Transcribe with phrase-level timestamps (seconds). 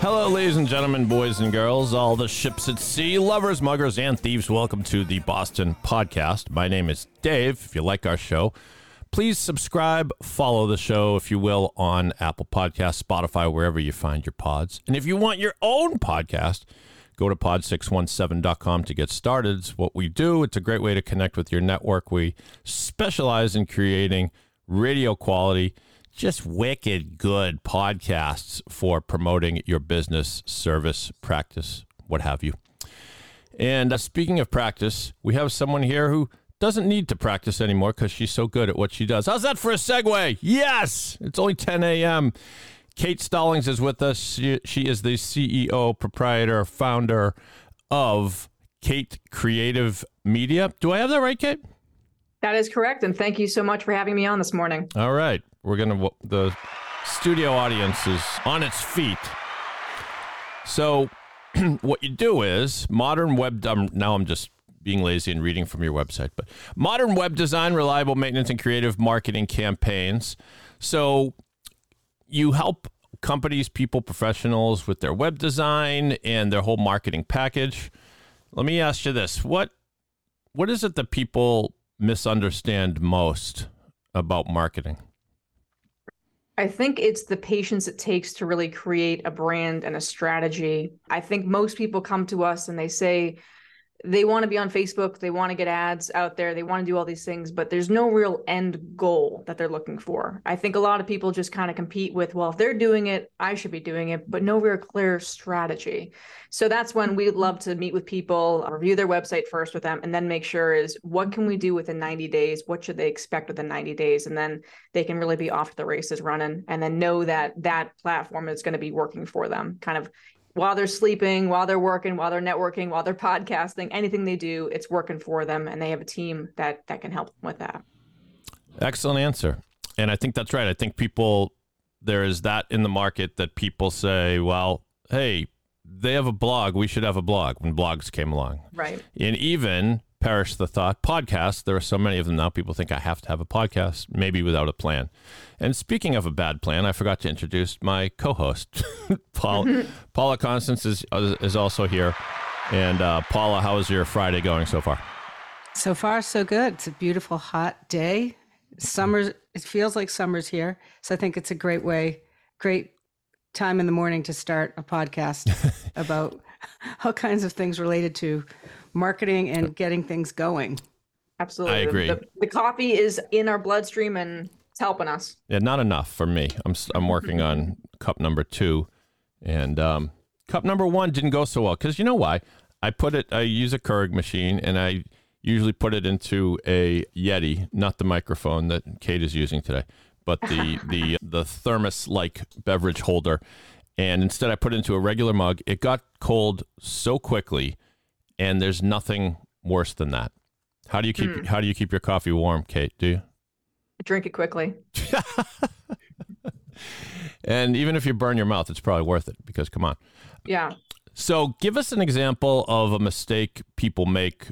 [0.00, 4.18] Hello, ladies and gentlemen, boys and girls, all the ships at sea, lovers, muggers, and
[4.18, 4.48] thieves.
[4.48, 6.48] Welcome to the Boston Podcast.
[6.50, 7.62] My name is Dave.
[7.66, 8.54] If you like our show,
[9.10, 14.24] please subscribe, follow the show, if you will, on Apple Podcasts, Spotify, wherever you find
[14.24, 14.80] your pods.
[14.86, 16.64] And if you want your own podcast,
[17.20, 19.58] go to pod617.com to get started.
[19.58, 20.42] It's what we do.
[20.42, 22.10] It's a great way to connect with your network.
[22.10, 22.34] We
[22.64, 24.30] specialize in creating
[24.66, 25.74] radio quality,
[26.16, 32.54] just wicked good podcasts for promoting your business, service, practice, what have you.
[33.58, 37.92] And uh, speaking of practice, we have someone here who doesn't need to practice anymore
[37.92, 39.26] because she's so good at what she does.
[39.26, 40.38] How's that for a segue?
[40.40, 42.32] Yes, it's only 10 a.m.
[43.00, 44.18] Kate Stallings is with us.
[44.18, 47.34] She, she is the CEO, proprietor, founder
[47.90, 48.50] of
[48.82, 50.70] Kate Creative Media.
[50.80, 51.60] Do I have that right, Kate?
[52.42, 53.02] That is correct.
[53.02, 54.86] And thank you so much for having me on this morning.
[54.96, 55.40] All right.
[55.62, 56.54] We're going to, the
[57.06, 59.16] studio audience is on its feet.
[60.66, 61.08] So,
[61.80, 64.50] what you do is modern web, um, now I'm just
[64.82, 68.98] being lazy and reading from your website, but modern web design, reliable maintenance, and creative
[68.98, 70.36] marketing campaigns.
[70.78, 71.32] So,
[72.30, 72.88] you help
[73.20, 77.90] companies, people, professionals with their web design and their whole marketing package.
[78.52, 79.44] Let me ask you this.
[79.44, 79.70] What
[80.52, 83.68] what is it that people misunderstand most
[84.14, 84.96] about marketing?
[86.58, 90.94] I think it's the patience it takes to really create a brand and a strategy.
[91.08, 93.38] I think most people come to us and they say
[94.04, 96.84] they want to be on Facebook, they want to get ads out there, they want
[96.84, 100.40] to do all these things, but there's no real end goal that they're looking for.
[100.46, 103.08] I think a lot of people just kind of compete with, well, if they're doing
[103.08, 106.12] it, I should be doing it, but no real clear strategy.
[106.48, 110.00] So that's when we love to meet with people, review their website first with them,
[110.02, 112.62] and then make sure is what can we do within 90 days?
[112.66, 114.26] What should they expect within 90 days?
[114.26, 114.62] And then
[114.92, 118.62] they can really be off the races running and then know that that platform is
[118.62, 120.10] going to be working for them, kind of
[120.54, 124.68] while they're sleeping, while they're working, while they're networking, while they're podcasting, anything they do,
[124.72, 127.58] it's working for them, and they have a team that that can help them with
[127.58, 127.82] that.
[128.80, 129.62] Excellent answer.
[129.98, 130.66] And I think that's right.
[130.66, 131.52] I think people
[132.02, 135.46] there is that in the market that people say, well, hey,
[135.84, 138.60] they have a blog, we should have a blog when blogs came along.
[138.72, 139.02] Right.
[139.18, 141.64] And even perish the thought podcast.
[141.64, 144.06] there are so many of them now people think I have to have a podcast,
[144.10, 145.10] maybe without a plan.
[145.58, 148.82] And speaking of a bad plan, I forgot to introduce my co-host.
[149.32, 152.14] Paula, Paula Constance is is also here.
[152.70, 155.02] And uh, Paula, how is your Friday going so far?
[155.74, 156.74] So far, so good.
[156.74, 158.36] It's a beautiful, hot day.
[158.78, 160.78] Summer, it feels like summer's here.
[161.02, 162.20] So I think it's a great way,
[162.58, 162.92] great
[163.54, 166.40] time in the morning to start a podcast about
[167.04, 168.44] all kinds of things related to
[168.92, 170.78] marketing and getting things going.
[171.38, 171.76] Absolutely.
[171.76, 172.08] I agree.
[172.08, 175.36] The, the coffee is in our bloodstream and it's helping us.
[175.48, 176.48] Yeah, not enough for me.
[176.64, 178.88] I'm s- I'm working on cup number two,
[179.42, 180.10] and um,
[180.48, 182.40] cup number one didn't go so well because you know why?
[182.82, 183.26] I put it.
[183.32, 185.04] I use a Keurig machine, and I
[185.42, 189.84] usually put it into a Yeti, not the microphone that Kate is using today,
[190.26, 193.40] but the the the thermos like beverage holder.
[193.98, 195.60] And instead, I put it into a regular mug.
[195.66, 197.76] It got cold so quickly,
[198.40, 200.32] and there's nothing worse than that.
[200.88, 201.44] How do you keep hmm.
[201.44, 202.92] How do you keep your coffee warm, Kate?
[202.98, 203.22] Do you?
[204.04, 204.74] Drink it quickly.
[207.44, 209.96] And even if you burn your mouth, it's probably worth it because come on.
[210.44, 210.72] Yeah.
[211.14, 214.48] So, give us an example of a mistake people make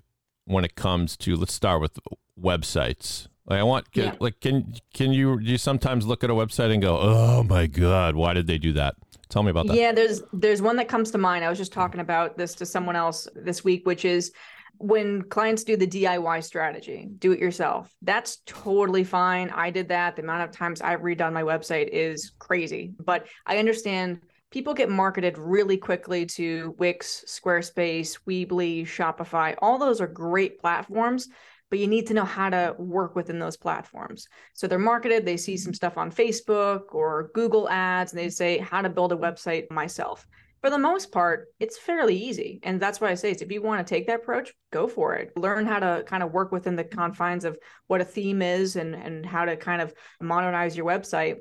[0.47, 1.37] when it comes to.
[1.37, 1.99] Let's start with
[2.41, 3.28] websites.
[3.47, 4.15] Like I want, can, Yeah.
[4.20, 7.67] like, can can you do you sometimes look at a website and go, "Oh my
[7.67, 8.96] god, why did they do that?"
[9.29, 9.77] Tell me about that.
[9.77, 11.45] Yeah, there's there's one that comes to mind.
[11.45, 14.33] I was just talking about this to someone else this week, which is
[14.79, 17.95] when clients do the DIY strategy, do it yourself.
[18.01, 19.51] That's totally fine.
[19.51, 20.17] I did that.
[20.17, 24.21] The amount of times I've redone my website is crazy, but I understand
[24.51, 29.57] people get marketed really quickly to Wix, Squarespace, Weebly, Shopify.
[29.61, 31.29] All those are great platforms,
[31.70, 34.26] but you need to know how to work within those platforms.
[34.55, 35.76] So they're marketed, they see some mm-hmm.
[35.76, 40.26] stuff on Facebook or Google ads, and they say how to build a website myself.
[40.61, 42.59] for the most part, it's fairly easy.
[42.65, 45.15] And that's why I say is if you want to take that approach, go for
[45.15, 45.32] it.
[45.37, 47.56] Learn how to kind of work within the confines of
[47.87, 51.37] what a theme is and, and how to kind of modernize your website.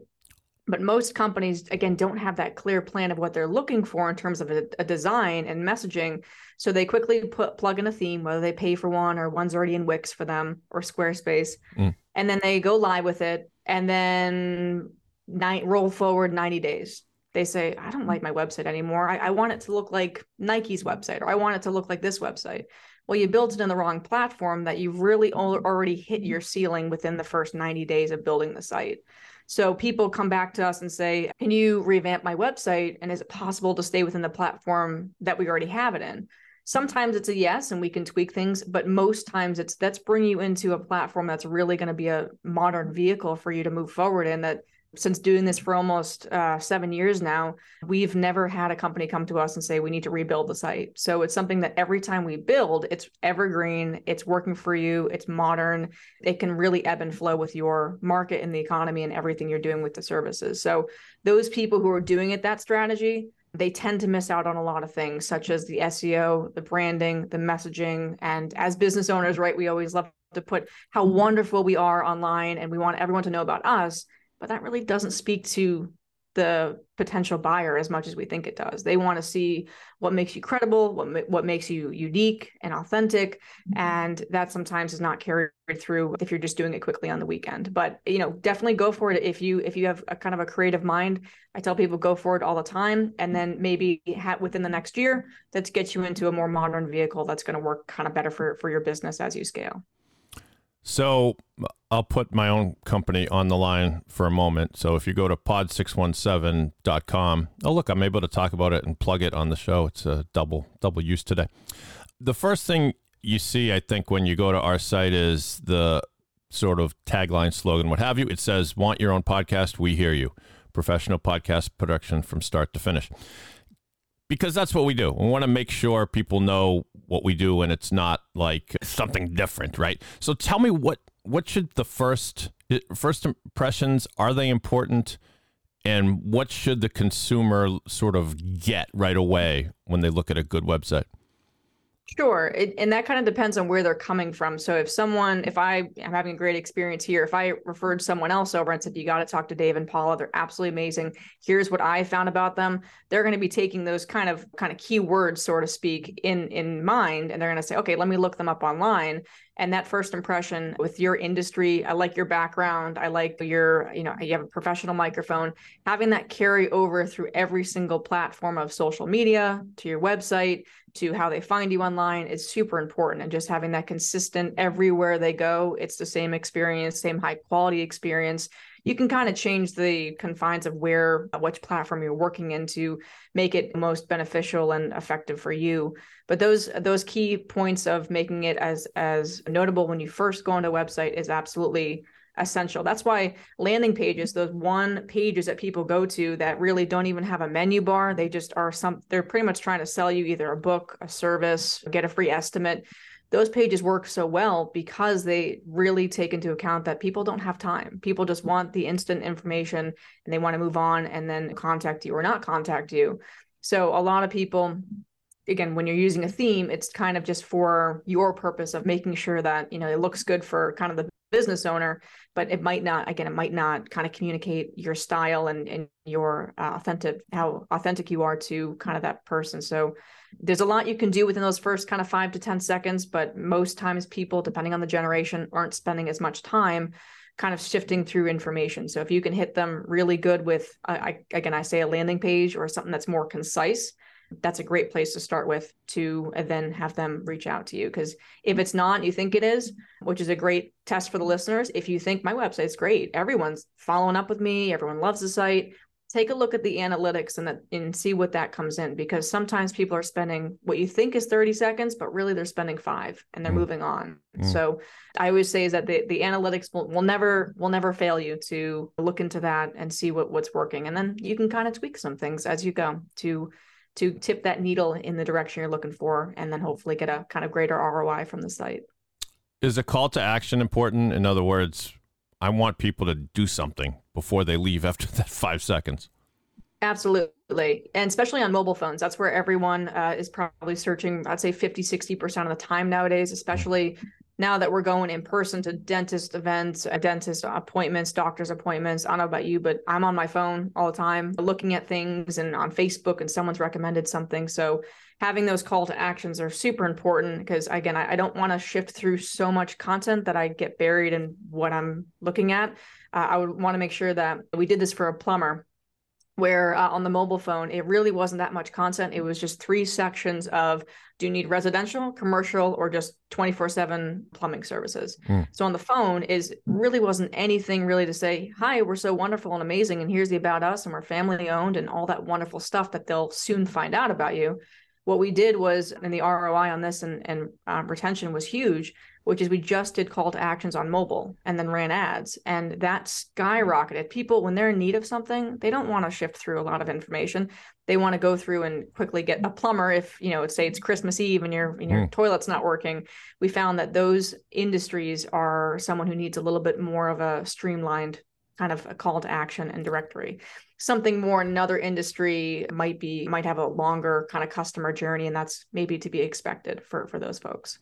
[0.67, 4.15] But most companies, again, don't have that clear plan of what they're looking for in
[4.15, 6.23] terms of a, a design and messaging.
[6.57, 9.55] So they quickly put plug in a theme, whether they pay for one or one's
[9.55, 11.95] already in Wix for them or Squarespace, mm.
[12.15, 14.91] and then they go live with it, and then
[15.27, 17.03] night roll forward 90 days
[17.37, 19.07] they say, I don't like my website anymore.
[19.07, 21.87] I, I, want it to look like Nike's website, or I want it to look
[21.87, 22.63] like this website.
[23.05, 26.89] Well, you built it in the wrong platform that you've really already hit your ceiling
[26.89, 28.99] within the first 90 days of building the site.
[29.47, 32.97] So people come back to us and say, Can you revamp my website?
[33.01, 36.27] And is it possible to stay within the platform that we already have it in?
[36.65, 40.25] Sometimes it's a yes, and we can tweak things, but most times it's let's bring
[40.25, 43.71] you into a platform that's really going to be a modern vehicle for you to
[43.71, 44.63] move forward in that
[44.97, 47.55] since doing this for almost uh, seven years now,
[47.85, 50.55] we've never had a company come to us and say we need to rebuild the
[50.55, 50.97] site.
[50.97, 55.27] So it's something that every time we build, it's evergreen, it's working for you, it's
[55.27, 55.89] modern,
[56.21, 59.59] it can really ebb and flow with your market and the economy and everything you're
[59.59, 60.61] doing with the services.
[60.61, 60.89] So
[61.23, 64.63] those people who are doing it that strategy, they tend to miss out on a
[64.63, 68.17] lot of things, such as the SEO, the branding, the messaging.
[68.19, 72.57] And as business owners, right, we always love to put how wonderful we are online
[72.57, 74.05] and we want everyone to know about us
[74.39, 75.91] but that really doesn't speak to
[76.37, 78.83] the potential buyer as much as we think it does.
[78.83, 79.67] They want to see
[79.97, 83.79] what makes you credible, what what makes you unique and authentic, mm-hmm.
[83.79, 85.49] and that sometimes is not carried
[85.79, 87.73] through if you're just doing it quickly on the weekend.
[87.73, 90.39] But you know, definitely go for it if you if you have a kind of
[90.39, 91.21] a creative mind.
[91.55, 94.03] I tell people go for it all the time, and then maybe
[94.39, 95.25] within the next year,
[95.55, 98.29] let's get you into a more modern vehicle that's going to work kind of better
[98.29, 99.83] for for your business as you scale.
[100.87, 101.35] So
[101.91, 104.77] I'll put my own company on the line for a moment.
[104.77, 108.97] So if you go to pod617.com, oh look, I'm able to talk about it and
[108.97, 109.87] plug it on the show.
[109.87, 111.47] It's a double double use today.
[112.21, 116.01] The first thing you see, I think, when you go to our site is the
[116.49, 118.25] sort of tagline, slogan, what have you.
[118.27, 119.77] It says, "Want your own podcast?
[119.77, 120.31] We hear you."
[120.71, 123.09] Professional podcast production from start to finish
[124.27, 125.11] because that's what we do.
[125.11, 129.33] We want to make sure people know what we do and it's not like something
[129.33, 130.01] different, right?
[130.19, 132.51] So tell me what what should the first
[132.95, 135.17] first impressions are they important
[135.85, 140.43] and what should the consumer sort of get right away when they look at a
[140.43, 141.05] good website?
[142.15, 142.47] Sure.
[142.55, 144.57] It, and that kind of depends on where they're coming from.
[144.57, 148.31] So if someone, if I am having a great experience here, if I referred someone
[148.31, 151.13] else over and said, you got to talk to Dave and Paula, they're absolutely amazing.
[151.45, 152.79] Here's what I found about them.
[153.09, 156.47] They're going to be taking those kind of kind of keywords, so to speak, in
[156.47, 157.29] in mind.
[157.29, 159.23] And they're going to say, okay, let me look them up online
[159.57, 162.97] and that first impression with your industry i like your background.
[162.97, 165.53] I like your you know you have a professional microphone.
[165.85, 170.63] Having that carry over through every single platform of social media to your website
[170.95, 173.23] to how they find you online is super important.
[173.23, 177.81] And just having that consistent everywhere they go it's the same experience same high quality
[177.81, 178.49] experience
[178.87, 182.65] you can kind of change the confines of where uh, which platform you're working in
[182.67, 182.99] to
[183.33, 185.93] make it most beneficial and effective for you
[186.27, 190.53] but those those key points of making it as as notable when you first go
[190.53, 192.05] onto a website is absolutely
[192.37, 192.83] essential.
[192.83, 197.23] That's why landing pages, those one pages that people go to that really don't even
[197.23, 200.25] have a menu bar, they just are some they're pretty much trying to sell you
[200.25, 202.85] either a book, a service, get a free estimate
[203.29, 207.57] those pages work so well because they really take into account that people don't have
[207.57, 207.99] time.
[208.01, 212.05] People just want the instant information and they want to move on and then contact
[212.05, 213.19] you or not contact you.
[213.61, 214.81] So a lot of people
[215.47, 219.15] again when you're using a theme it's kind of just for your purpose of making
[219.15, 222.01] sure that you know it looks good for kind of the business owner
[222.35, 225.87] but it might not again it might not kind of communicate your style and, and
[226.05, 229.93] your uh, authentic how authentic you are to kind of that person so
[230.39, 233.05] there's a lot you can do within those first kind of five to 10 seconds,
[233.05, 236.93] but most times people, depending on the generation, aren't spending as much time
[237.37, 238.89] kind of shifting through information.
[238.89, 242.19] So if you can hit them really good with, I, again, I say a landing
[242.19, 243.93] page or something that's more concise,
[244.41, 247.77] that's a great place to start with to uh, then have them reach out to
[247.77, 247.87] you.
[247.87, 251.23] Because if it's not, you think it is, which is a great test for the
[251.23, 251.71] listeners.
[251.73, 255.73] If you think my website's great, everyone's following up with me, everyone loves the site,
[256.09, 259.29] take a look at the analytics and that and see what that comes in because
[259.29, 263.23] sometimes people are spending what you think is 30 seconds but really they're spending five
[263.33, 263.57] and they're mm.
[263.57, 264.45] moving on mm.
[264.51, 264.79] so
[265.17, 268.37] i always say is that the, the analytics will, will never will never fail you
[268.47, 271.73] to look into that and see what what's working and then you can kind of
[271.73, 273.51] tweak some things as you go to
[273.95, 277.25] to tip that needle in the direction you're looking for and then hopefully get a
[277.29, 278.83] kind of greater roi from the site
[279.61, 281.96] is a call to action important in other words
[282.39, 286.09] I want people to do something before they leave after that five seconds.
[286.81, 287.89] Absolutely.
[287.95, 291.81] And especially on mobile phones, that's where everyone uh, is probably searching, I'd say 50,
[291.81, 293.97] 60% of the time nowadays, especially
[294.37, 299.07] now that we're going in person to dentist events, uh, dentist appointments, doctor's appointments.
[299.07, 301.87] I don't know about you, but I'm on my phone all the time looking at
[301.87, 304.47] things and on Facebook and someone's recommended something.
[304.47, 304.83] So
[305.19, 308.59] having those call to actions are super important because again, I, I don't want to
[308.59, 312.71] shift through so much content that I get buried in what I'm looking at.
[313.13, 315.65] Uh, I would want to make sure that we did this for a plumber
[316.37, 319.59] where uh, on the mobile phone it really wasn't that much content it was just
[319.59, 320.83] three sections of
[321.17, 325.47] do you need residential commercial or just 24/7 plumbing services mm.
[325.51, 329.53] so on the phone is really wasn't anything really to say hi we're so wonderful
[329.53, 332.59] and amazing and here's the about us and we're family owned and all that wonderful
[332.59, 334.59] stuff that they'll soon find out about you
[335.07, 338.93] what we did was and the roi on this and, and uh, retention was huge
[339.27, 342.37] which is we just did call to actions on mobile and then ran ads.
[342.45, 344.09] And that skyrocketed.
[344.09, 346.81] People, when they're in need of something, they don't want to shift through a lot
[346.81, 347.49] of information.
[347.87, 349.91] They want to go through and quickly get a plumber.
[349.91, 352.11] If, you know, say it's Christmas Eve and your, and your mm.
[352.11, 353.05] toilet's not working.
[353.41, 357.45] We found that those industries are someone who needs a little bit more of a
[357.45, 358.21] streamlined
[358.57, 360.39] kind of a call to action and directory.
[360.77, 365.27] Something more in another industry might be might have a longer kind of customer journey
[365.27, 367.79] and that's maybe to be expected for for those folks.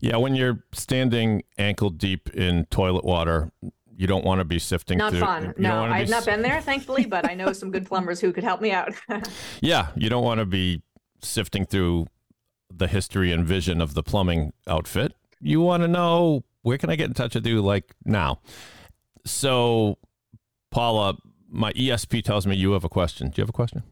[0.00, 3.52] Yeah, when you're standing ankle deep in toilet water,
[3.96, 5.20] you don't want to be sifting not through.
[5.20, 5.54] fun.
[5.58, 8.60] no i've not been there thankfully but i know some good plumbers who could help
[8.60, 8.92] me out.
[9.60, 10.82] Yeah you don't want to be
[11.22, 12.06] sifting through
[12.68, 15.12] the history and vision of the plumbing outfit.
[15.40, 18.40] You want to know where can i get in touch with you like now
[19.24, 19.98] so
[20.70, 21.16] paula
[21.48, 23.82] my esp tells me you have a question do you have a question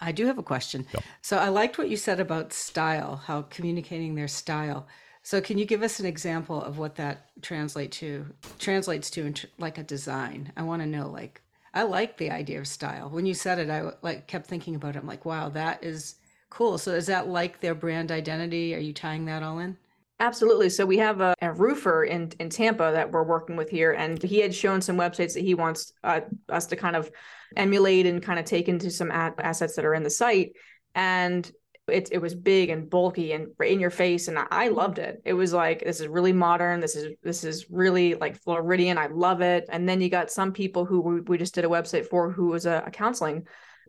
[0.00, 1.02] i do have a question yep.
[1.22, 4.86] so i liked what you said about style how communicating their style
[5.22, 8.26] so can you give us an example of what that translate to
[8.58, 10.52] translates to in tr- like a design?
[10.56, 11.42] I want to know like
[11.74, 13.10] I like the idea of style.
[13.10, 14.98] When you said it, I like kept thinking about it.
[14.98, 16.16] I'm like, wow, that is
[16.48, 16.78] cool.
[16.78, 18.74] So is that like their brand identity?
[18.74, 19.76] Are you tying that all in?
[20.20, 20.68] Absolutely.
[20.68, 24.22] So we have a, a, roofer in in Tampa that we're working with here, and
[24.22, 27.10] he had shown some websites that he wants uh, us to kind of
[27.56, 30.52] emulate and kind of take into some ad- assets that are in the site.
[30.94, 31.50] And
[31.88, 35.20] it, it was big and bulky and in your face and I loved it.
[35.24, 36.80] It was like this is really modern.
[36.80, 38.98] This is this is really like Floridian.
[38.98, 39.64] I love it.
[39.70, 42.48] And then you got some people who we, we just did a website for who
[42.48, 43.46] was a, a counseling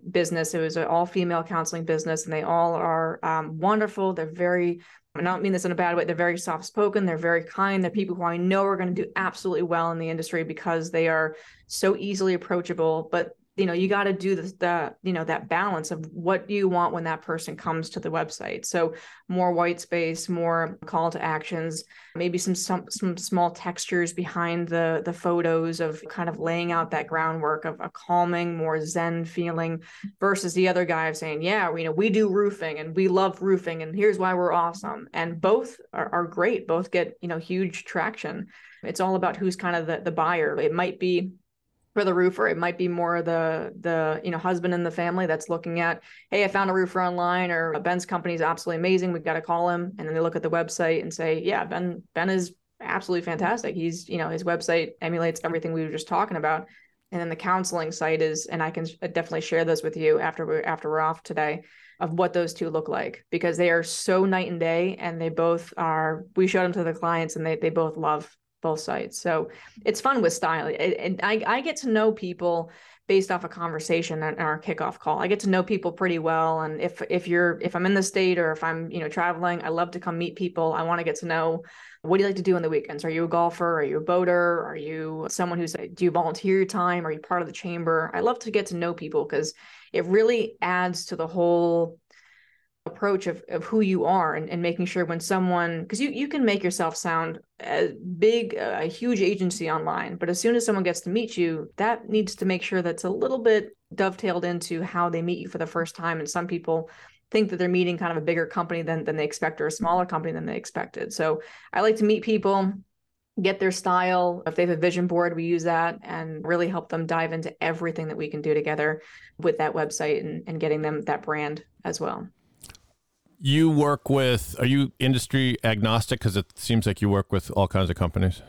[0.10, 0.54] business.
[0.54, 4.14] It was an all female counseling business, and they all are um, wonderful.
[4.14, 4.82] They're very
[5.13, 6.06] I don't mean this in a bad way.
[6.06, 7.06] They're very soft spoken.
[7.06, 7.84] They're very kind.
[7.84, 10.89] They're people who I know are going to do absolutely well in the industry because
[10.89, 11.36] they are
[11.68, 15.48] so easily approachable, but you know you got to do the, the you know that
[15.48, 18.65] balance of what you want when that person comes to the website.
[18.65, 18.96] So
[19.27, 21.84] more white space more call to actions
[22.15, 26.91] maybe some some, some small textures behind the the photos of kind of laying out
[26.91, 29.82] that groundwork of a calming more zen feeling
[30.20, 33.41] versus the other guy of saying yeah you know we do roofing and we love
[33.41, 35.08] roofing and here's why we're awesome.
[35.13, 36.68] And both are, are great.
[36.68, 38.48] Both get you know huge traction.
[38.84, 40.58] It's all about who's kind of the, the buyer.
[40.58, 41.32] It might be
[41.93, 45.25] for the roofer it might be more the the you know husband in the family
[45.25, 48.79] that's looking at hey i found a roofer online or uh, ben's company is absolutely
[48.79, 51.41] amazing we've got to call him and then they look at the website and say
[51.43, 55.91] yeah ben ben is absolutely fantastic he's you know his website emulates everything we were
[55.91, 56.67] just talking about
[57.12, 60.45] and then the counseling site is and i can definitely share those with you after
[60.45, 61.62] we're after we're off today
[62.00, 65.29] of what those two look like because they are so night and day and they
[65.29, 69.20] both are we showed them to the clients and they they both love both sides.
[69.20, 69.50] So
[69.86, 70.68] it's fun with style.
[70.68, 72.72] And I, I get to know people
[73.08, 75.20] based off a conversation at our kickoff call.
[75.20, 76.62] I get to know people pretty well.
[76.62, 79.63] And if if you're if I'm in the state or if I'm, you know, traveling,
[79.63, 80.74] I love to come meet people.
[80.74, 81.63] I want to get to know
[82.03, 83.06] what do you like to do on the weekends?
[83.06, 83.80] Are you a golfer?
[83.80, 84.63] Are you a boater?
[84.65, 87.06] Are you someone who's do you volunteer your time?
[87.06, 88.12] Are you part of the chamber?
[88.13, 89.53] I love to get to know people because
[89.94, 92.00] it really adds to the whole
[92.86, 96.28] approach of, of who you are and, and making sure when someone because you, you
[96.28, 100.84] can make yourself sound a big a huge agency online but as soon as someone
[100.84, 104.82] gets to meet you that needs to make sure that's a little bit dovetailed into
[104.82, 106.20] how they meet you for the first time.
[106.20, 106.90] And some people
[107.30, 109.72] think that they're meeting kind of a bigger company than, than they expect or a
[109.72, 111.14] smaller company than they expected.
[111.14, 112.74] So i like to meet people
[113.42, 114.44] get their style.
[114.46, 117.56] If they have a vision board we use that and really help them dive into
[117.64, 119.02] everything that we can do together
[119.38, 122.28] with that website and, and getting them that brand as well
[123.41, 127.67] you work with are you industry agnostic because it seems like you work with all
[127.67, 128.41] kinds of companies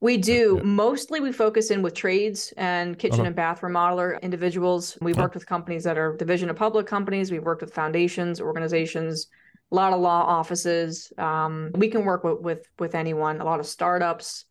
[0.00, 0.56] we do.
[0.58, 0.62] Yeah.
[0.62, 3.28] Mostly we focus in with trades and kitchen uh-huh.
[3.28, 4.98] and bath remodeler individuals.
[5.00, 7.32] We've worked with companies that are division of public companies.
[7.32, 9.28] We've worked with foundations, organizations,
[9.72, 11.12] a lot of law offices.
[11.16, 14.44] Um, we can work with, with with anyone, a lot of startups,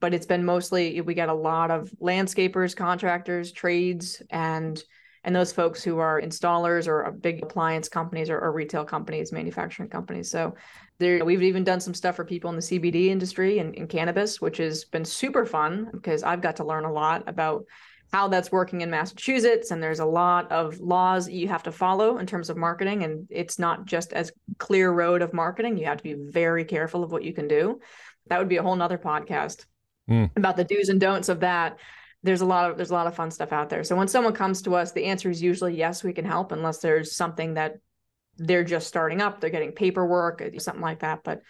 [0.00, 4.82] but it's been mostly we get a lot of landscapers, contractors, trades, and
[5.24, 9.88] and those folks who are installers or big appliance companies or, or retail companies, manufacturing
[9.88, 10.30] companies.
[10.30, 10.54] So
[10.98, 14.40] there, we've even done some stuff for people in the CBD industry and in cannabis,
[14.40, 17.64] which has been super fun because I've got to learn a lot about
[18.12, 19.70] how that's working in Massachusetts.
[19.70, 23.04] And there's a lot of laws you have to follow in terms of marketing.
[23.04, 25.76] And it's not just as clear road of marketing.
[25.76, 27.80] You have to be very careful of what you can do.
[28.28, 29.66] That would be a whole nother podcast
[30.08, 30.30] mm.
[30.36, 31.78] about the do's and don'ts of that.
[32.22, 33.84] There's a lot of there's a lot of fun stuff out there.
[33.84, 36.78] So when someone comes to us, the answer is usually yes, we can help, unless
[36.78, 37.78] there's something that
[38.36, 41.20] they're just starting up, they're getting paperwork, uh, something like that.
[41.24, 41.42] But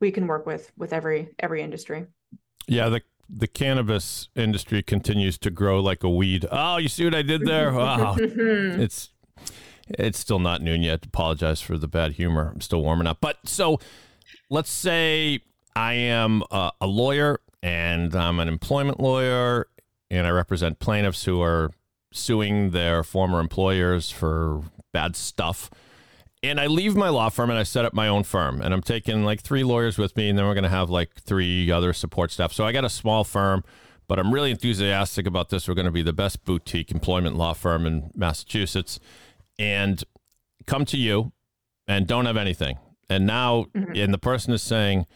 [0.00, 2.06] we can work with with every every industry.
[2.66, 6.46] Yeah, the the cannabis industry continues to grow like a weed.
[6.50, 7.72] Oh, you see what I did there?
[7.76, 8.16] Wow.
[8.18, 9.10] it's
[9.88, 11.06] it's still not noon yet.
[11.06, 12.50] Apologize for the bad humor.
[12.52, 13.18] I'm still warming up.
[13.20, 13.78] But so
[14.50, 15.40] let's say
[15.74, 19.68] I am a, a lawyer and I'm an employment lawyer
[20.10, 21.70] and I represent plaintiffs who are
[22.12, 25.70] suing their former employers for bad stuff.
[26.42, 28.60] And I leave my law firm and I set up my own firm.
[28.62, 31.14] And I'm taking like three lawyers with me, and then we're going to have like
[31.14, 32.52] three other support staff.
[32.52, 33.64] So I got a small firm,
[34.06, 35.66] but I'm really enthusiastic about this.
[35.66, 39.00] We're going to be the best boutique employment law firm in Massachusetts.
[39.58, 40.04] And
[40.66, 41.32] come to you
[41.88, 42.78] and don't have anything.
[43.08, 43.92] And now, mm-hmm.
[43.94, 45.06] and the person is saying,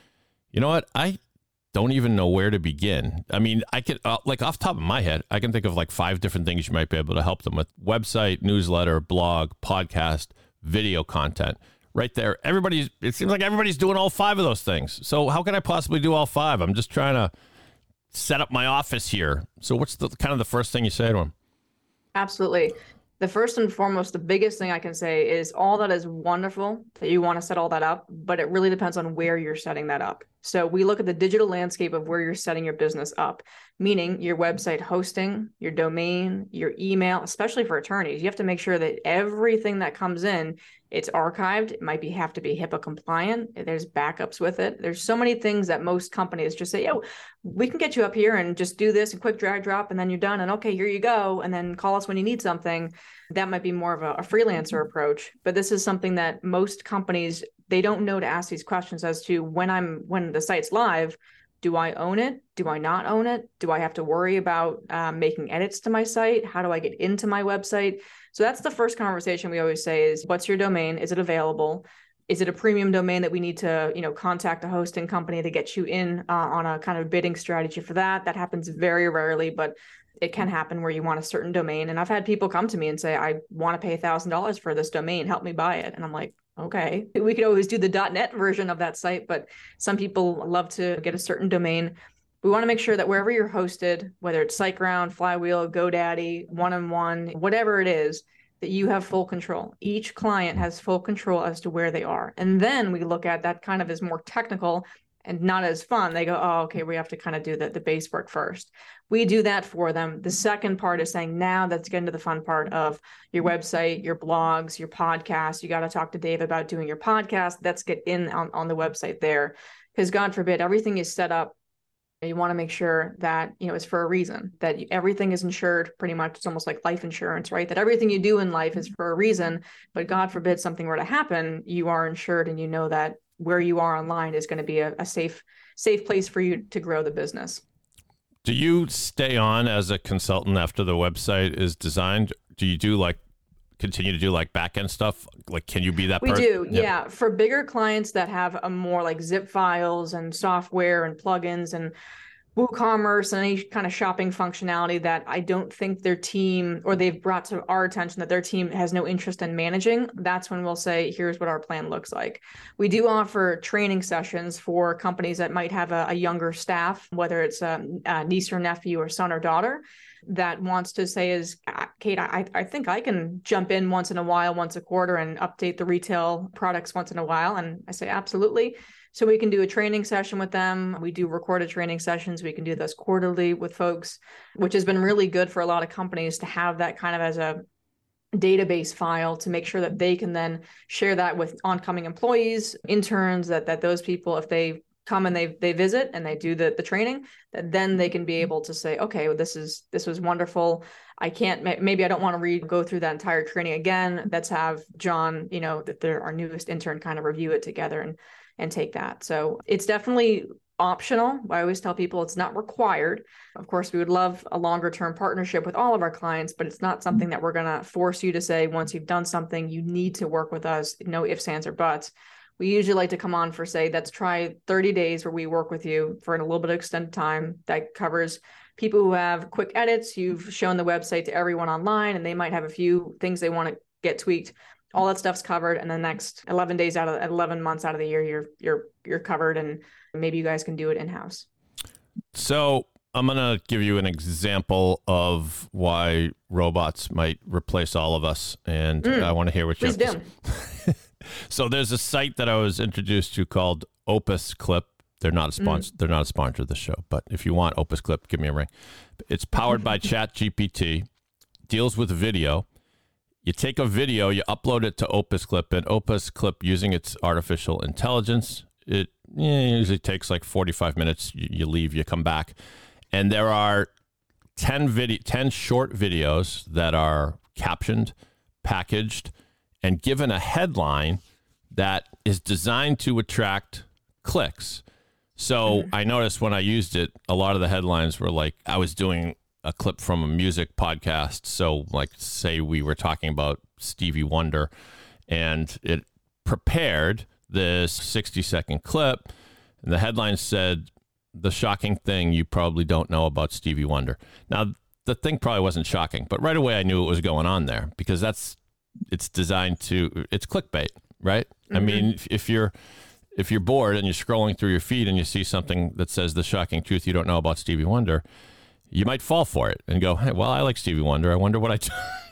[0.51, 0.89] you know what?
[0.95, 1.19] I
[1.73, 3.25] don't even know where to begin.
[3.31, 5.75] I mean, I could, uh, like, off top of my head, I can think of
[5.75, 9.53] like five different things you might be able to help them with website, newsletter, blog,
[9.63, 10.29] podcast
[10.63, 11.59] video content
[11.95, 12.39] right there.
[12.45, 15.01] Everybody's, it seems like everybody's doing all five of those things.
[15.07, 16.61] So how can I possibly do all five?
[16.61, 17.31] I'm just trying to
[18.11, 19.45] set up my office here.
[19.61, 21.35] So what's the kind of the first thing you say to them?
[22.15, 22.73] Absolutely.
[23.21, 26.87] The first and foremost, the biggest thing I can say is all that is wonderful
[27.01, 29.57] that you want to set all that up, but it really depends on where you're
[29.57, 30.25] setting that up.
[30.41, 33.43] So we look at the digital landscape of where you're setting your business up,
[33.81, 38.21] meaning your website hosting, your domain, your email, especially for attorneys.
[38.21, 40.59] You have to make sure that everything that comes in,
[40.91, 41.73] it's archived.
[41.73, 43.55] It might be have to be HIPAA compliant.
[43.55, 44.83] There's backups with it.
[44.83, 47.03] There's so many things that most companies just say, "Oh,
[47.43, 49.99] we can get you up here and just do this and quick drag drop and
[49.99, 52.43] then you're done and okay, here you go and then call us when you need
[52.43, 52.93] something."
[53.31, 54.89] That might be more of a, a freelancer mm-hmm.
[54.89, 59.05] approach, but this is something that most companies they don't know to ask these questions
[59.05, 61.17] as to when I'm when the site's live.
[61.63, 62.43] Do I own it?
[62.57, 63.49] Do I not own it?
[63.59, 66.45] Do I have to worry about um, making edits to my site?
[66.45, 68.01] How do I get into my website?
[68.33, 70.99] So that's the first conversation we always say is what's your domain?
[70.99, 71.85] Is it available?
[72.29, 75.43] Is it a premium domain that we need to, you know, contact a hosting company
[75.43, 78.25] to get you in uh, on a kind of bidding strategy for that?
[78.25, 79.75] That happens very rarely, but
[80.21, 81.89] it can happen where you want a certain domain.
[81.89, 84.31] And I've had people come to me and say, I want to pay a thousand
[84.31, 85.27] dollars for this domain.
[85.27, 85.95] Help me buy it.
[85.95, 87.07] And I'm like, okay.
[87.15, 87.89] We could always do the.
[87.89, 89.47] net version of that site but
[89.79, 91.97] some people love to get a certain domain.
[92.43, 97.29] We want to make sure that wherever you're hosted whether it's siteground flywheel godaddy one-on-one
[97.29, 98.23] whatever it is
[98.61, 99.75] that you have full control.
[99.81, 102.35] Each client has full control as to where they are.
[102.37, 104.87] And then we look at that kind of as more technical
[105.25, 107.71] and not as fun they go oh okay we have to kind of do the,
[107.71, 108.71] the base work first.
[109.09, 110.23] We do that for them.
[110.23, 113.01] The second part is saying now let's get into the fun part of
[113.33, 113.59] your mm-hmm.
[113.59, 115.63] website your blogs your podcast.
[115.63, 117.57] You got to talk to dave about doing your podcast.
[117.63, 119.57] Let's get in on, on the website there.
[119.95, 121.57] Because god forbid everything is set up
[122.23, 125.43] you want to make sure that you know it's for a reason that everything is
[125.43, 126.37] insured pretty much.
[126.37, 127.67] It's almost like life insurance right?
[127.67, 128.95] That everything you do in life is mm-hmm.
[128.95, 129.63] for a reason
[129.95, 133.61] but god forbid something were to happen you are insured and you know that where
[133.61, 135.43] you are online is going to be a, a safe
[135.77, 137.63] safe place for you to grow the business.
[138.45, 142.33] Do you stay on as a consultant after the website is designed?
[142.57, 143.19] Do you do like
[143.79, 145.27] continue to do like back end stuff?
[145.49, 146.23] Like, can you be that?
[146.23, 146.83] We do, yeah.
[146.83, 147.09] yeah.
[147.09, 151.93] For bigger clients that have a more like zip files and software and plugins and
[152.57, 157.23] WooCommerce and any kind of shopping functionality that I don't think their team or they've
[157.23, 160.75] brought to our attention that their team has no interest in managing, that's when we'll
[160.75, 162.43] say, here's what our plan looks like.
[162.77, 167.41] We do offer training sessions for companies that might have a, a younger staff, whether
[167.43, 169.83] it's a, a, niece or nephew or son or daughter
[170.27, 171.57] that wants to say is
[172.01, 175.17] Kate, I, I think I can jump in once in a while, once a quarter
[175.17, 177.57] and update the retail products once in a while.
[177.57, 178.77] And I say, absolutely
[179.13, 180.97] so we can do a training session with them.
[181.01, 182.43] We do recorded training sessions.
[182.43, 184.19] We can do those quarterly with folks,
[184.55, 187.23] which has been really good for a lot of companies to have that kind of
[187.23, 187.63] as a
[188.37, 193.49] database file to make sure that they can then share that with oncoming employees, interns,
[193.49, 196.73] that that those people, if they come and they they visit and they do the
[196.77, 198.43] the training, that then they can be mm-hmm.
[198.43, 200.85] able to say, okay, well, this is this was wonderful.
[201.19, 204.29] I can't maybe I don't want to read go through that entire training again.
[204.31, 208.01] Let's have John, you know, that they're our newest intern kind of review it together
[208.01, 208.17] and
[208.61, 209.25] and take that.
[209.25, 210.45] So it's definitely
[210.79, 211.41] optional.
[211.51, 213.25] I always tell people it's not required.
[213.57, 216.67] Of course, we would love a longer term partnership with all of our clients, but
[216.67, 217.03] it's not mm-hmm.
[217.03, 220.17] something that we're going to force you to say once you've done something, you need
[220.17, 220.97] to work with us.
[221.05, 222.13] No ifs, ands, or buts.
[222.59, 225.71] We usually like to come on for say, let's try 30 days where we work
[225.71, 228.41] with you for a little bit of extended time that covers
[228.77, 230.19] people who have quick edits.
[230.19, 230.51] You've mm-hmm.
[230.51, 233.71] shown the website to everyone online, and they might have a few things they want
[233.71, 234.53] to get tweaked
[234.95, 238.01] all that stuff's covered and the next 11 days out of 11 months out of
[238.01, 239.81] the year you're you're you're covered and
[240.15, 241.47] maybe you guys can do it in house
[242.35, 248.25] so i'm going to give you an example of why robots might replace all of
[248.25, 249.23] us and mm.
[249.23, 250.21] i want to hear what you do.
[251.49, 254.87] so there's a site that i was introduced to called opus clip
[255.21, 255.99] they're not a sponsor mm.
[255.99, 258.49] they're not a sponsor of the show but if you want opus clip give me
[258.49, 258.69] a ring
[259.29, 261.05] it's powered by chat gpt
[261.69, 262.67] deals with video
[263.43, 267.17] you take a video, you upload it to Opus Clip, and Opus Clip, using its
[267.23, 271.33] artificial intelligence, it yeah, usually takes like 45 minutes.
[271.35, 272.55] You, you, leave, you come back,
[273.13, 273.89] and there are
[274.57, 278.13] 10 video, 10 short videos that are captioned,
[278.63, 279.31] packaged,
[279.83, 281.21] and given a headline
[281.71, 283.85] that is designed to attract
[284.23, 284.83] clicks.
[285.37, 285.95] So mm-hmm.
[285.95, 288.95] I noticed when I used it, a lot of the headlines were like I was
[288.95, 291.47] doing a clip from a music podcast.
[291.47, 294.71] So, like, say we were talking about Stevie Wonder,
[295.29, 296.05] and it
[296.45, 299.33] prepared this 60 second clip.
[299.83, 300.91] And the headline said,
[301.35, 304.19] The shocking thing you probably don't know about Stevie Wonder.
[304.49, 304.75] Now,
[305.07, 307.91] the thing probably wasn't shocking, but right away I knew what was going on there
[307.97, 308.57] because that's
[309.11, 310.89] it's designed to it's clickbait,
[311.23, 311.47] right?
[311.49, 311.77] Mm-hmm.
[311.77, 312.73] I mean, if, if you're
[313.37, 316.35] if you're bored and you're scrolling through your feed and you see something that says
[316.35, 318.23] the shocking truth you don't know about Stevie Wonder,
[318.91, 321.33] you might fall for it and go, hey, well, I like Stevie Wonder.
[321.33, 321.79] I wonder what I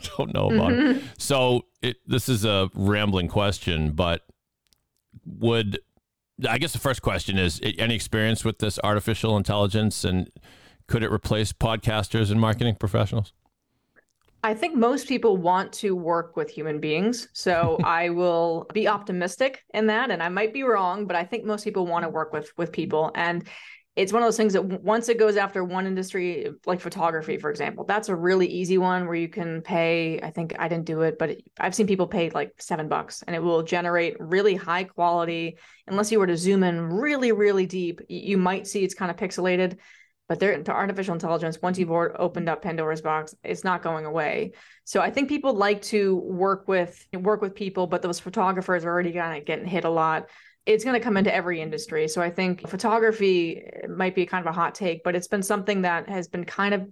[0.17, 1.05] don't know about mm-hmm.
[1.17, 4.25] So it, this is a rambling question, but
[5.25, 5.79] would
[6.47, 10.29] I guess the first question is any experience with this artificial intelligence and
[10.87, 13.33] could it replace podcasters and marketing professionals?
[14.41, 17.27] I think most people want to work with human beings.
[17.33, 21.45] So I will be optimistic in that and I might be wrong, but I think
[21.45, 23.47] most people want to work with with people and
[23.99, 27.49] it's one of those things that once it goes after one industry like photography for
[27.49, 31.01] example that's a really easy one where you can pay i think i didn't do
[31.01, 34.83] it but i've seen people pay like seven bucks and it will generate really high
[34.85, 35.57] quality.
[35.87, 39.17] Unless you were to zoom in really really deep you might see it's kind of
[39.17, 39.77] pixelated
[40.29, 44.53] but there to artificial intelligence once you've opened up pandora's box it's not going away.
[44.85, 48.89] So i think people like to work with work with people but those photographers are
[48.89, 50.29] already kind of getting hit a lot
[50.69, 52.07] it's going to come into every industry.
[52.07, 55.81] So I think photography might be kind of a hot take, but it's been something
[55.81, 56.87] that has been kind of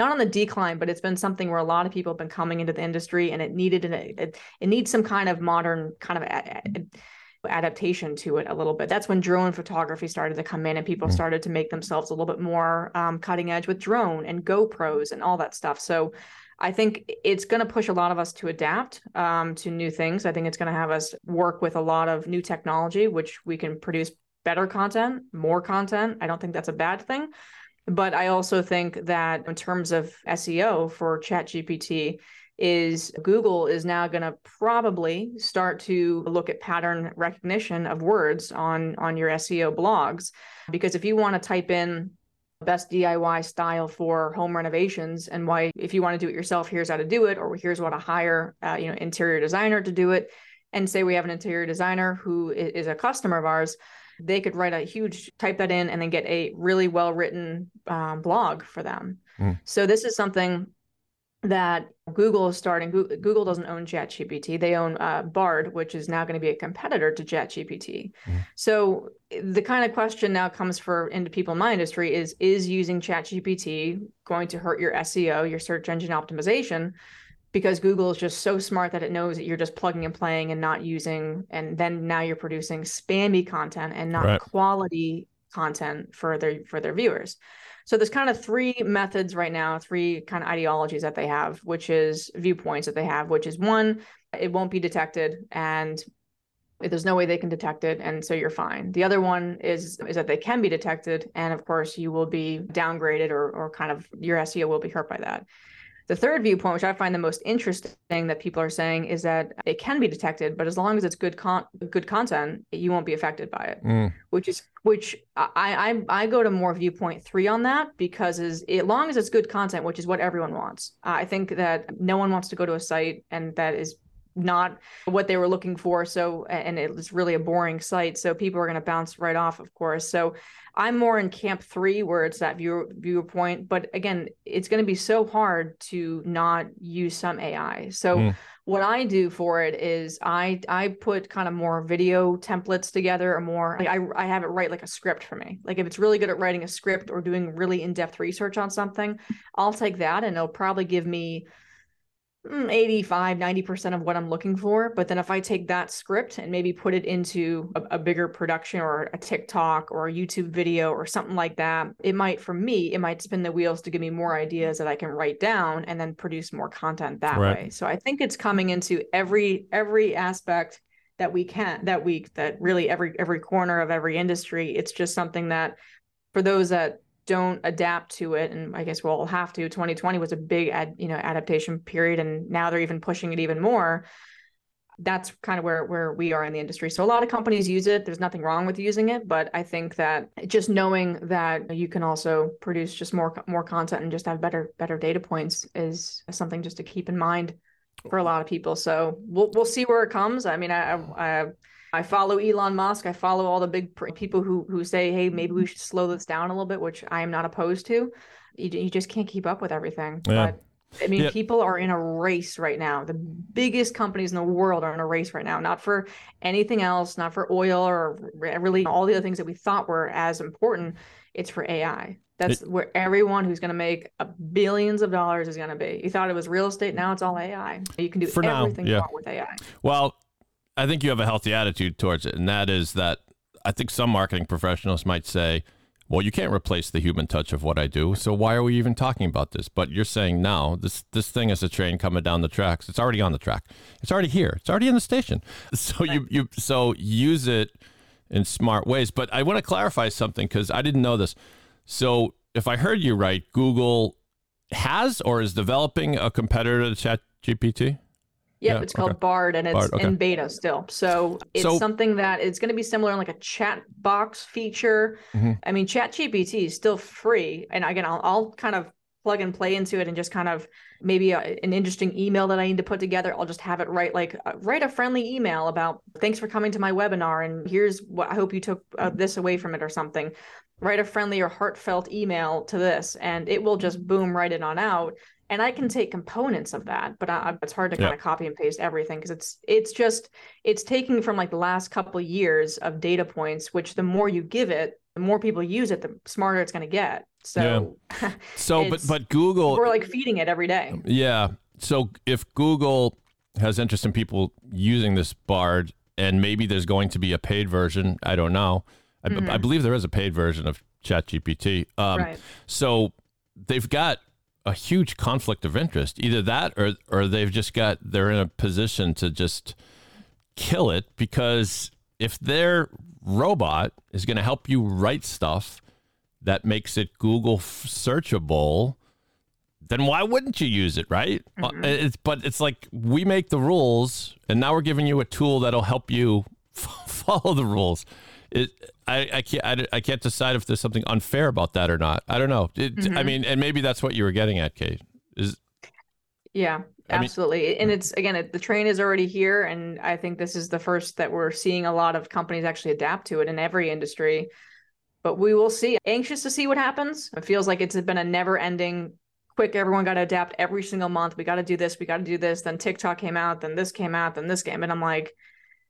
[0.00, 2.28] not on the decline, but it's been something where a lot of people have been
[2.28, 5.92] coming into the industry and it needed an, it, it needs some kind of modern
[6.00, 8.88] kind of a, a, adaptation to it a little bit.
[8.88, 11.12] That's when drone photography started to come in and people mm.
[11.12, 15.12] started to make themselves a little bit more um, cutting edge with drone and GoPros
[15.12, 15.78] and all that stuff.
[15.78, 16.12] So
[16.60, 19.90] I think it's going to push a lot of us to adapt um, to new
[19.90, 20.26] things.
[20.26, 23.40] I think it's going to have us work with a lot of new technology, which
[23.46, 24.10] we can produce
[24.44, 26.18] better content, more content.
[26.20, 27.28] I don't think that's a bad thing.
[27.86, 32.18] But I also think that in terms of SEO for ChatGPT,
[32.60, 38.52] is Google is now going to probably start to look at pattern recognition of words
[38.52, 40.30] on on your SEO blogs
[40.70, 42.10] because if you want to type in
[42.62, 46.68] best DIY style for home renovations and why if you want to do it yourself
[46.68, 49.80] here's how to do it or here's what to hire uh, you know interior designer
[49.80, 50.30] to do it
[50.72, 53.76] and say we have an interior designer who is a customer of ours
[54.22, 57.70] they could write a huge type that in and then get a really well written
[57.86, 59.58] um, blog for them mm.
[59.64, 60.66] so this is something
[61.42, 62.90] that Google is starting.
[62.90, 66.56] Google doesn't own ChatGPT; they own uh, Bard, which is now going to be a
[66.56, 68.12] competitor to ChatGPT.
[68.26, 68.38] Mm-hmm.
[68.56, 69.10] So
[69.42, 73.00] the kind of question now comes for into people in my industry is: Is using
[73.00, 76.92] ChatGPT going to hurt your SEO, your search engine optimization?
[77.52, 80.52] Because Google is just so smart that it knows that you're just plugging and playing
[80.52, 84.40] and not using, and then now you're producing spammy content and not right.
[84.40, 87.36] quality content for their for their viewers.
[87.86, 91.58] So there's kind of three methods right now, three kind of ideologies that they have,
[91.60, 94.02] which is viewpoints that they have, which is one,
[94.38, 96.02] it won't be detected and
[96.80, 99.98] there's no way they can detect it and so you're fine the other one is
[100.08, 103.70] is that they can be detected and of course you will be downgraded or or
[103.70, 105.44] kind of your seo will be hurt by that
[106.06, 109.52] the third viewpoint, which I find the most interesting that people are saying, is that
[109.64, 113.06] it can be detected, but as long as it's good con- good content, you won't
[113.06, 113.84] be affected by it.
[113.84, 114.12] Mm.
[114.30, 118.62] Which is which I, I I go to more viewpoint three on that because as,
[118.68, 120.92] as long as it's good content, which is what everyone wants.
[121.02, 123.96] I think that no one wants to go to a site and that is
[124.42, 126.04] not what they were looking for.
[126.04, 128.18] So, and it was really a boring site.
[128.18, 130.08] So people are going to bounce right off, of course.
[130.08, 130.34] So
[130.74, 133.68] I'm more in camp three where it's that viewer viewer point.
[133.68, 137.90] But again, it's going to be so hard to not use some AI.
[137.90, 138.36] So mm.
[138.64, 143.34] what I do for it is I I put kind of more video templates together
[143.34, 145.58] or more like I I have it write like a script for me.
[145.64, 148.70] Like if it's really good at writing a script or doing really in-depth research on
[148.70, 149.18] something,
[149.56, 151.46] I'll take that and it'll probably give me
[152.46, 156.38] Mm, 85 90% of what i'm looking for but then if i take that script
[156.38, 160.48] and maybe put it into a, a, bigger production or a tiktok or a youtube
[160.48, 163.90] video or something like that it might for me it might spin the wheels to
[163.90, 167.36] give me more ideas that i can write down and then produce more content that
[167.36, 167.56] right.
[167.64, 170.80] way so i think it's coming into every every aspect
[171.18, 175.12] that we can that week that really every every corner of every industry it's just
[175.14, 175.76] something that
[176.32, 179.68] for those that don't adapt to it and i guess we'll have to.
[179.68, 183.38] 2020 was a big ad, you know adaptation period and now they're even pushing it
[183.38, 184.04] even more.
[184.98, 186.90] That's kind of where where we are in the industry.
[186.90, 188.04] So a lot of companies use it.
[188.04, 192.02] There's nothing wrong with using it but i think that just knowing that you can
[192.02, 196.62] also produce just more more content and just have better better data points is something
[196.62, 197.54] just to keep in mind
[198.08, 198.74] for a lot of people.
[198.74, 200.46] So we'll we'll see where it comes.
[200.46, 200.94] I mean i,
[201.28, 201.46] I
[201.92, 203.06] I follow Elon Musk.
[203.06, 205.66] I follow all the big people who who say, "Hey, maybe we mm-hmm.
[205.66, 208.12] should slow this down a little bit," which I am not opposed to.
[208.56, 210.20] You, you just can't keep up with everything.
[210.28, 210.46] Yeah.
[210.46, 210.62] But
[211.02, 211.30] I mean, yeah.
[211.30, 213.04] people are in a race right now.
[213.04, 216.08] The biggest companies in the world are in a race right now, not for
[216.42, 220.08] anything else, not for oil or really all the other things that we thought were
[220.10, 220.96] as important.
[221.32, 222.18] It's for AI.
[222.38, 224.08] That's it, where everyone who's going to make
[224.52, 226.00] billions of dollars is going to be.
[226.02, 227.82] You thought it was real estate, now it's all AI.
[227.98, 228.96] You can do everything now, yeah.
[228.96, 229.56] you want with AI.
[229.82, 230.16] Well,
[230.80, 233.18] I think you have a healthy attitude towards it, and that is that
[233.66, 235.62] I think some marketing professionals might say,
[236.08, 238.76] "Well, you can't replace the human touch of what I do, so why are we
[238.78, 242.22] even talking about this?" But you're saying now this this thing is a train coming
[242.22, 242.88] down the tracks.
[242.88, 243.64] It's already on the track.
[244.02, 244.54] It's already here.
[244.56, 245.42] It's already in the station.
[245.74, 247.72] So you you so use it
[248.30, 249.10] in smart ways.
[249.10, 251.34] But I want to clarify something because I didn't know this.
[251.84, 254.16] So if I heard you right, Google
[254.72, 257.98] has or is developing a competitor to ChatGPT.
[258.60, 259.18] Yep, yeah, it's called okay.
[259.20, 260.06] Bard and it's Bard, okay.
[260.06, 260.84] in beta still.
[260.90, 264.42] So it's so, something that it's going to be similar in like a chat box
[264.42, 265.18] feature.
[265.34, 265.52] Mm-hmm.
[265.64, 267.66] I mean, Chat GPT is still free.
[267.70, 268.90] And again, I'll, I'll kind of
[269.22, 270.66] plug and play into it and just kind of
[271.00, 273.34] maybe a, an interesting email that I need to put together.
[273.34, 276.72] I'll just have it write like uh, write a friendly email about thanks for coming
[276.72, 279.82] to my webinar and here's what I hope you took uh, this away from it
[279.82, 280.30] or something.
[280.80, 284.62] Write a friendly or heartfelt email to this and it will just boom right it
[284.62, 285.14] on out
[285.50, 288.46] and I can take components of that, but I, it's hard to kind of copy
[288.46, 290.30] and paste everything because it's it's just
[290.64, 294.42] it's taking from like the last couple years of data points, which the more you
[294.42, 297.26] give it, the more people use it, the smarter it's going to get.
[297.42, 298.32] So, yeah.
[298.56, 300.94] so but but Google, we're like feeding it every day.
[301.04, 301.48] Yeah.
[301.78, 303.18] So if Google
[303.58, 307.68] has interest in people using this Bard, and maybe there's going to be a paid
[307.68, 308.84] version, I don't know.
[309.24, 309.50] I, mm-hmm.
[309.50, 311.86] I believe there is a paid version of ChatGPT.
[311.98, 312.38] Um, right.
[312.66, 313.12] So
[313.66, 314.18] they've got
[314.64, 316.18] a huge conflict of interest.
[316.22, 319.74] Either that or or they've just got they're in a position to just
[320.56, 322.90] kill it because if their
[323.22, 325.80] robot is going to help you write stuff
[326.42, 328.96] that makes it Google searchable,
[329.88, 331.42] then why wouldn't you use it, right?
[331.62, 331.84] Uh, mm-hmm.
[331.84, 335.60] It's, but it's like we make the rules, and now we're giving you a tool
[335.60, 338.06] that'll help you follow the rules.
[338.50, 338.70] It,
[339.10, 342.22] I, I can't I, I, can't decide if there's something unfair about that or not.
[342.28, 342.70] I don't know.
[342.76, 343.18] It, mm-hmm.
[343.18, 345.02] I mean, and maybe that's what you were getting at, Kate.
[345.36, 345.56] Is
[346.54, 347.66] yeah, absolutely.
[347.66, 350.54] I mean, and it's again, it, the train is already here, and I think this
[350.54, 353.58] is the first that we're seeing a lot of companies actually adapt to it in
[353.58, 354.48] every industry.
[355.22, 355.98] But we will see.
[356.06, 357.30] Anxious to see what happens.
[357.36, 359.12] It feels like it's been a never-ending
[359.56, 362.18] quick everyone got to adapt every single month we got to do this we got
[362.18, 364.92] to do this then tiktok came out then this came out then this came and
[364.92, 365.34] i'm like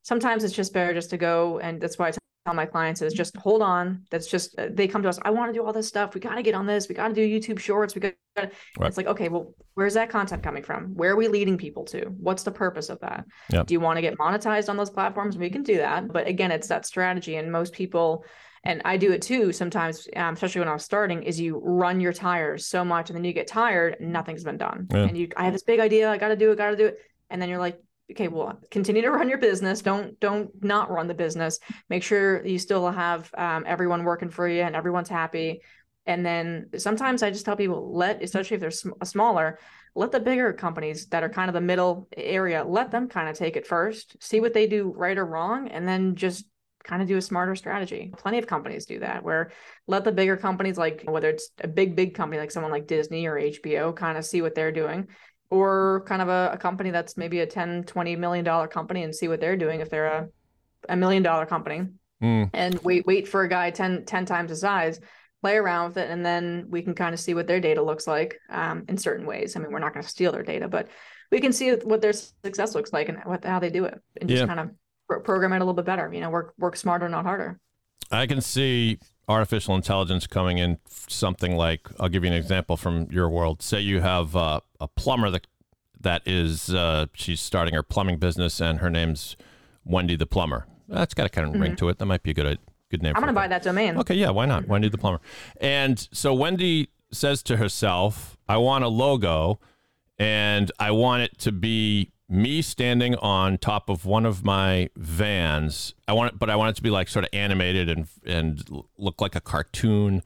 [0.02, 2.19] sometimes it's just better just to go and that's why I
[2.50, 4.02] tell my clients is just hold on.
[4.10, 6.14] That's just uh, they come to us i want to do all this stuff.
[6.14, 6.88] We got to get on this.
[6.88, 7.94] We got to do youtube shorts.
[7.94, 8.52] We got right.
[8.82, 10.94] it's like okay well where's that content coming from?
[10.94, 12.06] Where are we leading people to?
[12.06, 13.24] What's the purpose of that?
[13.50, 13.66] Yep.
[13.66, 15.38] do you want to get monetized on those platforms?
[15.38, 16.12] We can do that.
[16.12, 17.36] But again it's that strategy.
[17.36, 18.24] And most people
[18.62, 21.98] and I do it too sometimes, um, especially when I was starting, is you run
[21.98, 24.86] your tires so much and then you get tired, nothing's been done.
[24.90, 25.04] Yeah.
[25.04, 26.86] And you, I have this big idea, I got to do it, got to do
[26.86, 26.98] it.
[27.30, 27.80] And then you're like,
[28.10, 29.82] okay well continue to run your business.
[29.82, 31.58] Don't don't not run the business.
[31.88, 35.62] Make sure you still have um, everyone working for you and everyone's happy.
[36.06, 39.58] And then sometimes i just tell people let especially if they're sm- smaller
[39.94, 43.36] let the bigger companies that are kind of the middle area let them kind of
[43.36, 46.46] take it first see what they do right or wrong and then just
[46.84, 48.12] kind of do a smarter strategy.
[48.16, 49.52] Plenty of companies do that where
[49.86, 53.26] let the bigger companies like whether it's a big big company like someone like disney
[53.26, 55.08] or hbo kind of see what they're doing
[55.50, 59.14] or kind of a, a company that's maybe a 10 20 million dollar company and
[59.14, 60.28] see what they're doing if they're a,
[60.88, 61.86] a million dollar company
[62.22, 62.50] Mm.
[62.52, 65.00] and wait wait for a guy 10, 10 times the size
[65.40, 68.06] play around with it and then we can kind of see what their data looks
[68.06, 70.88] like um, in certain ways i mean we're not going to steal their data but
[71.32, 74.28] we can see what their success looks like and what how they do it and
[74.28, 74.46] just Yeah.
[74.46, 74.70] kind of
[75.08, 77.58] pro- program it a little bit better you know work work smarter not harder
[78.10, 78.98] I can see
[79.30, 83.62] artificial intelligence coming in something like I'll give you an example from your world.
[83.62, 85.46] Say you have uh, a plumber that
[86.00, 89.36] that is uh, she's starting her plumbing business and her name's
[89.84, 90.66] Wendy the plumber.
[90.88, 91.98] That's got a kind of ring to it.
[91.98, 92.58] That might be a good
[92.90, 93.10] good name.
[93.14, 94.66] i'm for going to a buy that domain Okay, yeah, why not?
[94.66, 95.20] Wendy the plumber.
[95.60, 99.60] And so Wendy says to herself, I want a logo
[100.18, 105.94] and I want it to be me standing on top of one of my vans.
[106.06, 108.62] I want it, but I want it to be like sort of animated and and
[108.96, 110.22] look like a cartoon.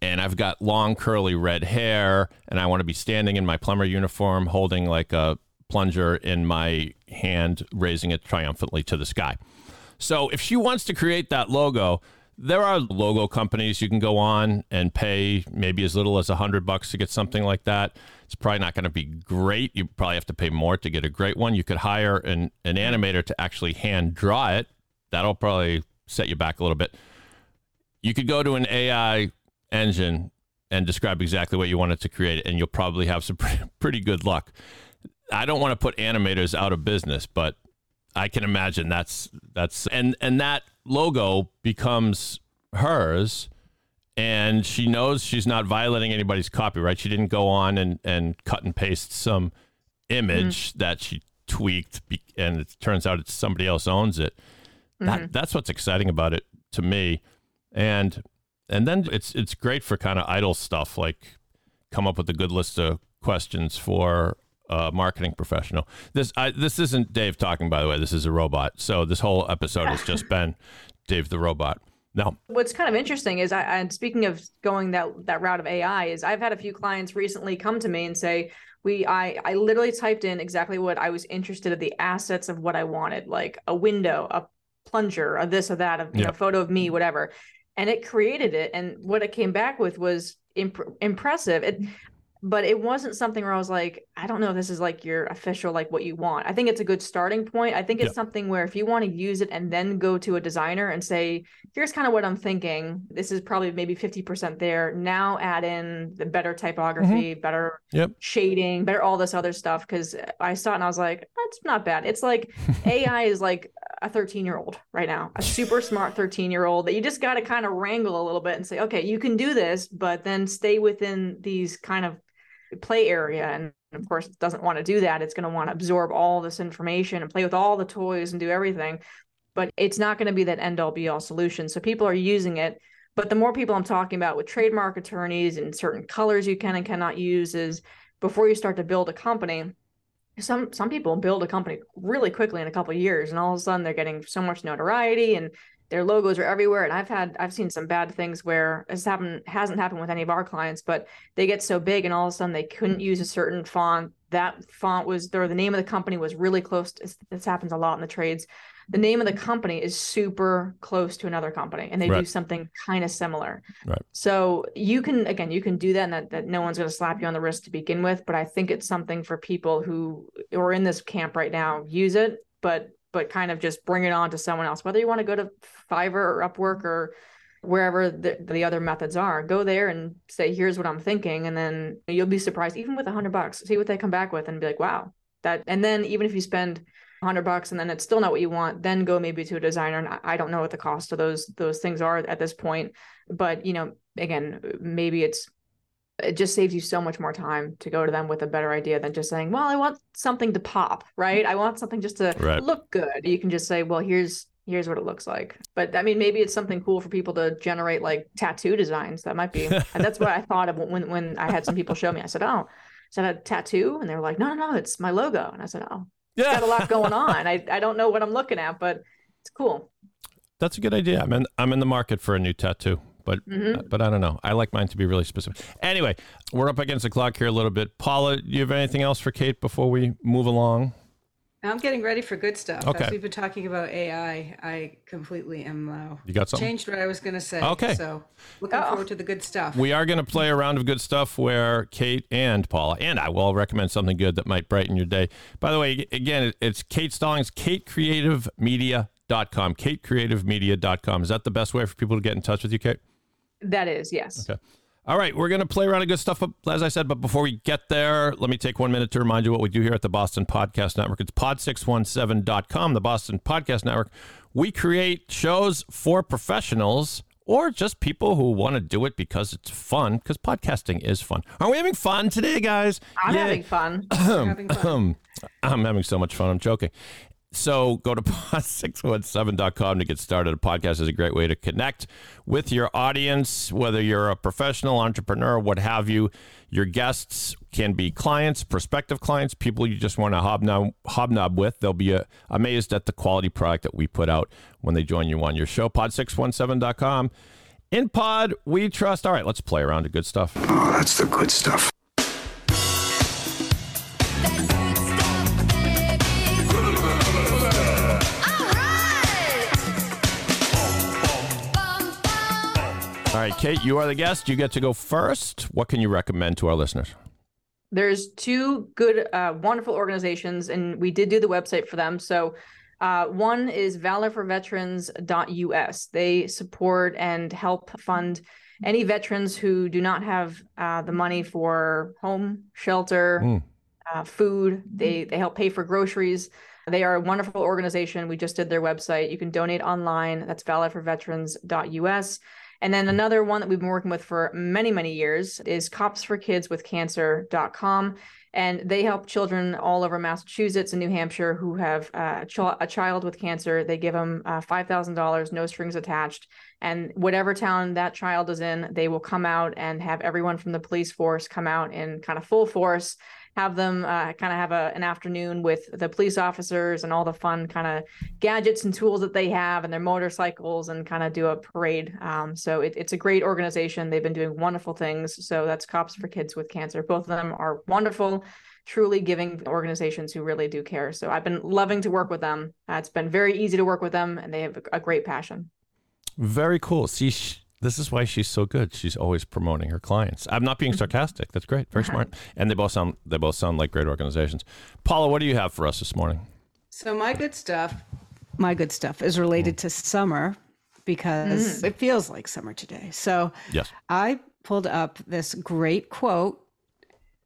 [0.00, 3.56] And I've got long curly red hair, and I want to be standing in my
[3.56, 9.36] plumber uniform, holding like a plunger in my hand, raising it triumphantly to the sky.
[9.98, 12.00] So if she wants to create that logo,
[12.38, 16.36] there are logo companies you can go on and pay maybe as little as a
[16.36, 17.96] hundred bucks to get something like that.
[18.28, 19.74] It's probably not going to be great.
[19.74, 21.54] You probably have to pay more to get a great one.
[21.54, 24.66] You could hire an, an animator to actually hand draw it.
[25.10, 26.94] That'll probably set you back a little bit.
[28.02, 29.30] You could go to an AI
[29.72, 30.30] engine
[30.70, 33.60] and describe exactly what you want it to create, and you'll probably have some pretty,
[33.80, 34.52] pretty good luck.
[35.32, 37.56] I don't want to put animators out of business, but
[38.14, 42.40] I can imagine that's that's and and that logo becomes
[42.74, 43.48] hers
[44.18, 46.98] and she knows she's not violating anybody's copyright.
[46.98, 49.52] She didn't go on and and cut and paste some
[50.08, 50.78] image mm-hmm.
[50.80, 54.36] that she tweaked be- and it turns out it's somebody else owns it.
[54.98, 55.30] That mm-hmm.
[55.30, 57.22] that's what's exciting about it to me.
[57.70, 58.24] And
[58.68, 61.38] and then it's it's great for kind of idle stuff like
[61.92, 64.36] come up with a good list of questions for
[64.68, 65.86] a marketing professional.
[66.12, 68.00] This I, this isn't Dave talking, by the way.
[68.00, 68.80] This is a robot.
[68.80, 70.56] So this whole episode has just been
[71.06, 71.80] Dave the robot.
[72.18, 75.66] Now, what's kind of interesting is I and speaking of going that that route of
[75.66, 78.50] AI is I've had a few clients recently come to me and say
[78.82, 82.58] we I I literally typed in exactly what I was interested in the assets of
[82.58, 84.46] what I wanted like a window a
[84.84, 86.26] plunger a this or that a you Yeah.
[86.26, 87.32] know photo of me whatever.
[87.76, 88.72] And it created it.
[88.74, 91.62] And what it came back with was imp- impressive.
[91.62, 91.80] It
[92.42, 95.04] but it wasn't something where I was like, I don't know if this is like
[95.04, 96.46] your official, like what you want.
[96.46, 97.74] I think it's a good starting point.
[97.74, 98.14] I think it's Yeah.
[98.14, 101.02] something where if you want to use it and then go to a designer and
[101.02, 103.02] say, here's kind of what I'm thinking.
[103.10, 104.94] This is probably maybe 50% there.
[104.94, 106.66] Now add in the better mm-hmm.
[106.66, 108.12] typography, better Yep.
[108.18, 109.86] shading, better all this other stuff.
[109.86, 112.04] Cause I saw it and I was like, that's not bad.
[112.06, 112.54] It's like
[112.86, 116.86] AI is like a 13 year old right now, a super smart 13 year old
[116.86, 119.18] that you just got to kind of wrangle a little bit and say, okay, you
[119.18, 122.16] can do this, but then stay within these kind of
[122.76, 123.46] play area.
[123.46, 125.22] And of course, it doesn't want to do that.
[125.22, 128.32] It's going to want to absorb all this information and play with all the toys
[128.32, 129.00] and do everything.
[129.54, 131.68] But it's not going to be that end all be all solution.
[131.68, 132.78] So people are using it.
[133.16, 136.76] But the more people I'm talking about with trademark attorneys and certain colors you can
[136.76, 137.82] and cannot use is
[138.20, 139.72] before you start to build a company,
[140.38, 143.58] some some people build a company really quickly in a couple years and all of
[143.58, 145.50] a sudden they're getting so much notoriety and
[145.90, 149.42] their logos are everywhere and i've had i've seen some bad things where this happened
[149.46, 152.34] hasn't happened with any of our clients but they get so big and all of
[152.34, 154.12] a sudden they couldn't use a certain font.
[154.30, 157.72] That font was or the name of the company was really close to, this happens
[157.72, 158.46] a lot in the trades.
[158.90, 162.68] The name of the company is super close to another company and they do something
[162.86, 163.62] kind of similar.
[163.86, 164.00] Right.
[164.12, 166.94] so you can again you can do that and that, that no one's going to
[166.94, 169.82] slap you on the wrist to begin with but i think it's something for people
[169.82, 174.04] who are in this camp right now use it but but kind of just bring
[174.04, 175.50] it on to someone else whether you want to go to
[175.90, 177.14] fiverr or upwork or
[177.62, 181.56] wherever the, the other methods are go there and say here's what i'm thinking and
[181.56, 184.48] then you'll be surprised even with a hundred bucks see what they come back with
[184.48, 186.84] and be like wow that and then even if you spend
[187.22, 189.56] a hundred bucks and then it's still not what you want then go maybe to
[189.56, 192.38] a designer and I don't know what the cost of those those things are at
[192.38, 192.92] this point
[193.28, 195.48] but you know again maybe it's
[196.22, 198.72] it just saves you so much more time to go to them with a better
[198.72, 201.46] idea than just saying well i want something to pop right?
[201.46, 202.62] I want something just to Right.
[202.62, 203.20] look good.
[203.24, 205.56] You can just say well here's here's what it looks like.
[205.74, 209.22] But i mean maybe it's something cool for people to generate like tattoo designs.
[209.22, 211.94] That might be and that's what i thought of when when i had some people
[211.94, 212.20] show me.
[212.20, 212.66] I said oh
[213.10, 213.98] is that a tattoo?
[214.00, 215.50] And they were like no no no it's my logo.
[215.52, 217.46] And i said oh yeah, got a lot going on.
[217.46, 219.02] I i don't know what i'm looking at but
[219.42, 219.90] it's cool.
[220.60, 221.20] That's a good idea.
[221.22, 223.88] I'm in I'm in the market for a new tattoo, but Mhm.
[223.90, 224.38] but I don't know.
[224.42, 225.60] I like mine to be really specific.
[225.82, 226.16] Anyway,
[226.52, 227.98] we're up against the clock here a little bit.
[227.98, 230.94] Paula, do you have anything else for Kate before we move along?
[231.60, 232.86] I'm getting ready for good stuff.
[232.86, 233.06] Okay.
[233.06, 236.20] As we've been talking about AI, I completely am now.
[236.24, 236.68] You got something?
[236.68, 237.60] Changed what I was going to say.
[237.60, 237.94] Okay.
[237.94, 238.22] So
[238.60, 238.90] looking Oh.
[238.90, 239.74] forward to the good stuff.
[239.74, 243.18] We are going to play a round of good stuff where Kate and Paula and
[243.18, 245.28] I will recommend something good that might brighten your day.
[245.58, 249.74] By the way, again, it's Kate Stallings, katecreativemedia.com.
[249.74, 251.22] Katecreativemedia.com.
[251.24, 252.98] Is that the best way for people to get in touch with you, Kate?
[253.62, 254.48] That is, yes.
[254.48, 254.60] Okay.
[255.06, 257.08] All right, we're going to play around of good stuff, as I said.
[257.08, 259.70] But before we get there, let me take one minute to remind you what we
[259.70, 261.20] do here at the Boston Podcast Network.
[261.20, 264.10] It's pod617.com, the Boston Podcast Network.
[264.52, 269.70] We create shows for professionals or just people who want to do it because it's
[269.70, 271.42] fun, because podcasting is fun.
[271.58, 273.00] Are we having fun today, guys?
[273.24, 273.40] I'm Yay.
[273.40, 274.06] having fun.
[274.10, 275.16] I'm Having fun.
[275.62, 276.50] I'm having so much fun.
[276.50, 276.90] I'm joking.
[277.52, 280.54] So go to pod617.com to get started.
[280.54, 282.06] A podcast is a great way to connect
[282.46, 286.30] with your audience, whether you're a professional, entrepreneur, what have you.
[286.70, 291.80] Your guests can be clients, prospective clients, people you just want to hobnob, hobnob with.
[291.80, 295.28] They'll be uh, amazed at the quality product that we put out when they join
[295.28, 295.88] you on your show.
[295.88, 297.30] Pod617.com.
[297.90, 299.26] In Pod, we trust.
[299.26, 300.52] All right, let's play around to good stuff.
[300.56, 301.90] Oh, that's the good stuff.
[313.38, 314.48] All right, Kate, you are the guest.
[314.48, 315.68] You get to go first.
[315.72, 317.14] What can you recommend to our listeners?
[317.92, 322.18] There's two good, uh, wonderful organizations, and we did do the website for them.
[322.18, 322.56] So,
[323.00, 326.06] uh, one is valorforveterans.us.
[326.06, 328.40] They support and help fund
[328.82, 333.62] any veterans who do not have uh, the money for home, shelter, Mm.
[334.12, 334.82] uh, food.
[334.92, 336.50] They they help pay for groceries.
[336.88, 338.26] They are a wonderful organization.
[338.26, 339.30] We just did their website.
[339.30, 340.44] You can donate online.
[340.44, 342.40] That's valorforveterans.us.
[342.80, 348.14] And then another one that we've been working with for many, many years is copsforkidswithcancer.com.
[348.54, 352.76] And they help children all over Massachusetts and New Hampshire who have uh, a, ch-
[352.80, 353.84] a child with cancer.
[353.84, 356.48] They give them uh, $5,000, no strings attached.
[356.80, 360.72] And whatever town that child is in, they will come out and have everyone from
[360.72, 363.16] the police force come out in kind of full force
[363.58, 367.24] have them uh, kind of have a, an afternoon with the police officers and all
[367.24, 368.04] the fun kind of
[368.38, 372.16] gadgets and tools that they have and their motorcycles and kind of do a parade.
[372.20, 374.10] Um, so it, it's a great organization.
[374.10, 375.44] They've been doing wonderful things.
[375.44, 377.02] So that's Cops for Kids with Cancer.
[377.02, 378.44] Both of them are wonderful,
[378.86, 381.12] truly giving organizations who really do care.
[381.12, 382.72] So I've been loving to work with them.
[382.88, 385.68] Uh, it's been very easy to work with them and they have a, great passion.
[386.36, 387.08] Very cool.
[387.08, 388.94] Sh- this is why she's so good.
[388.94, 390.46] She's always promoting her clients.
[390.50, 391.52] I'm not being sarcastic.
[391.52, 391.90] That's great.
[391.90, 392.12] Very uh-huh.
[392.12, 392.34] smart.
[392.56, 394.64] And they both sound they both sound like great organizations.
[395.04, 396.40] Paula, what do you have for us this morning?
[396.90, 397.94] So my good stuff,
[398.56, 399.80] my good stuff is related mm.
[399.82, 400.56] to summer
[401.04, 401.86] because mm.
[401.86, 403.10] it feels like summer today.
[403.12, 403.90] So Yes.
[404.08, 406.60] I pulled up this great quote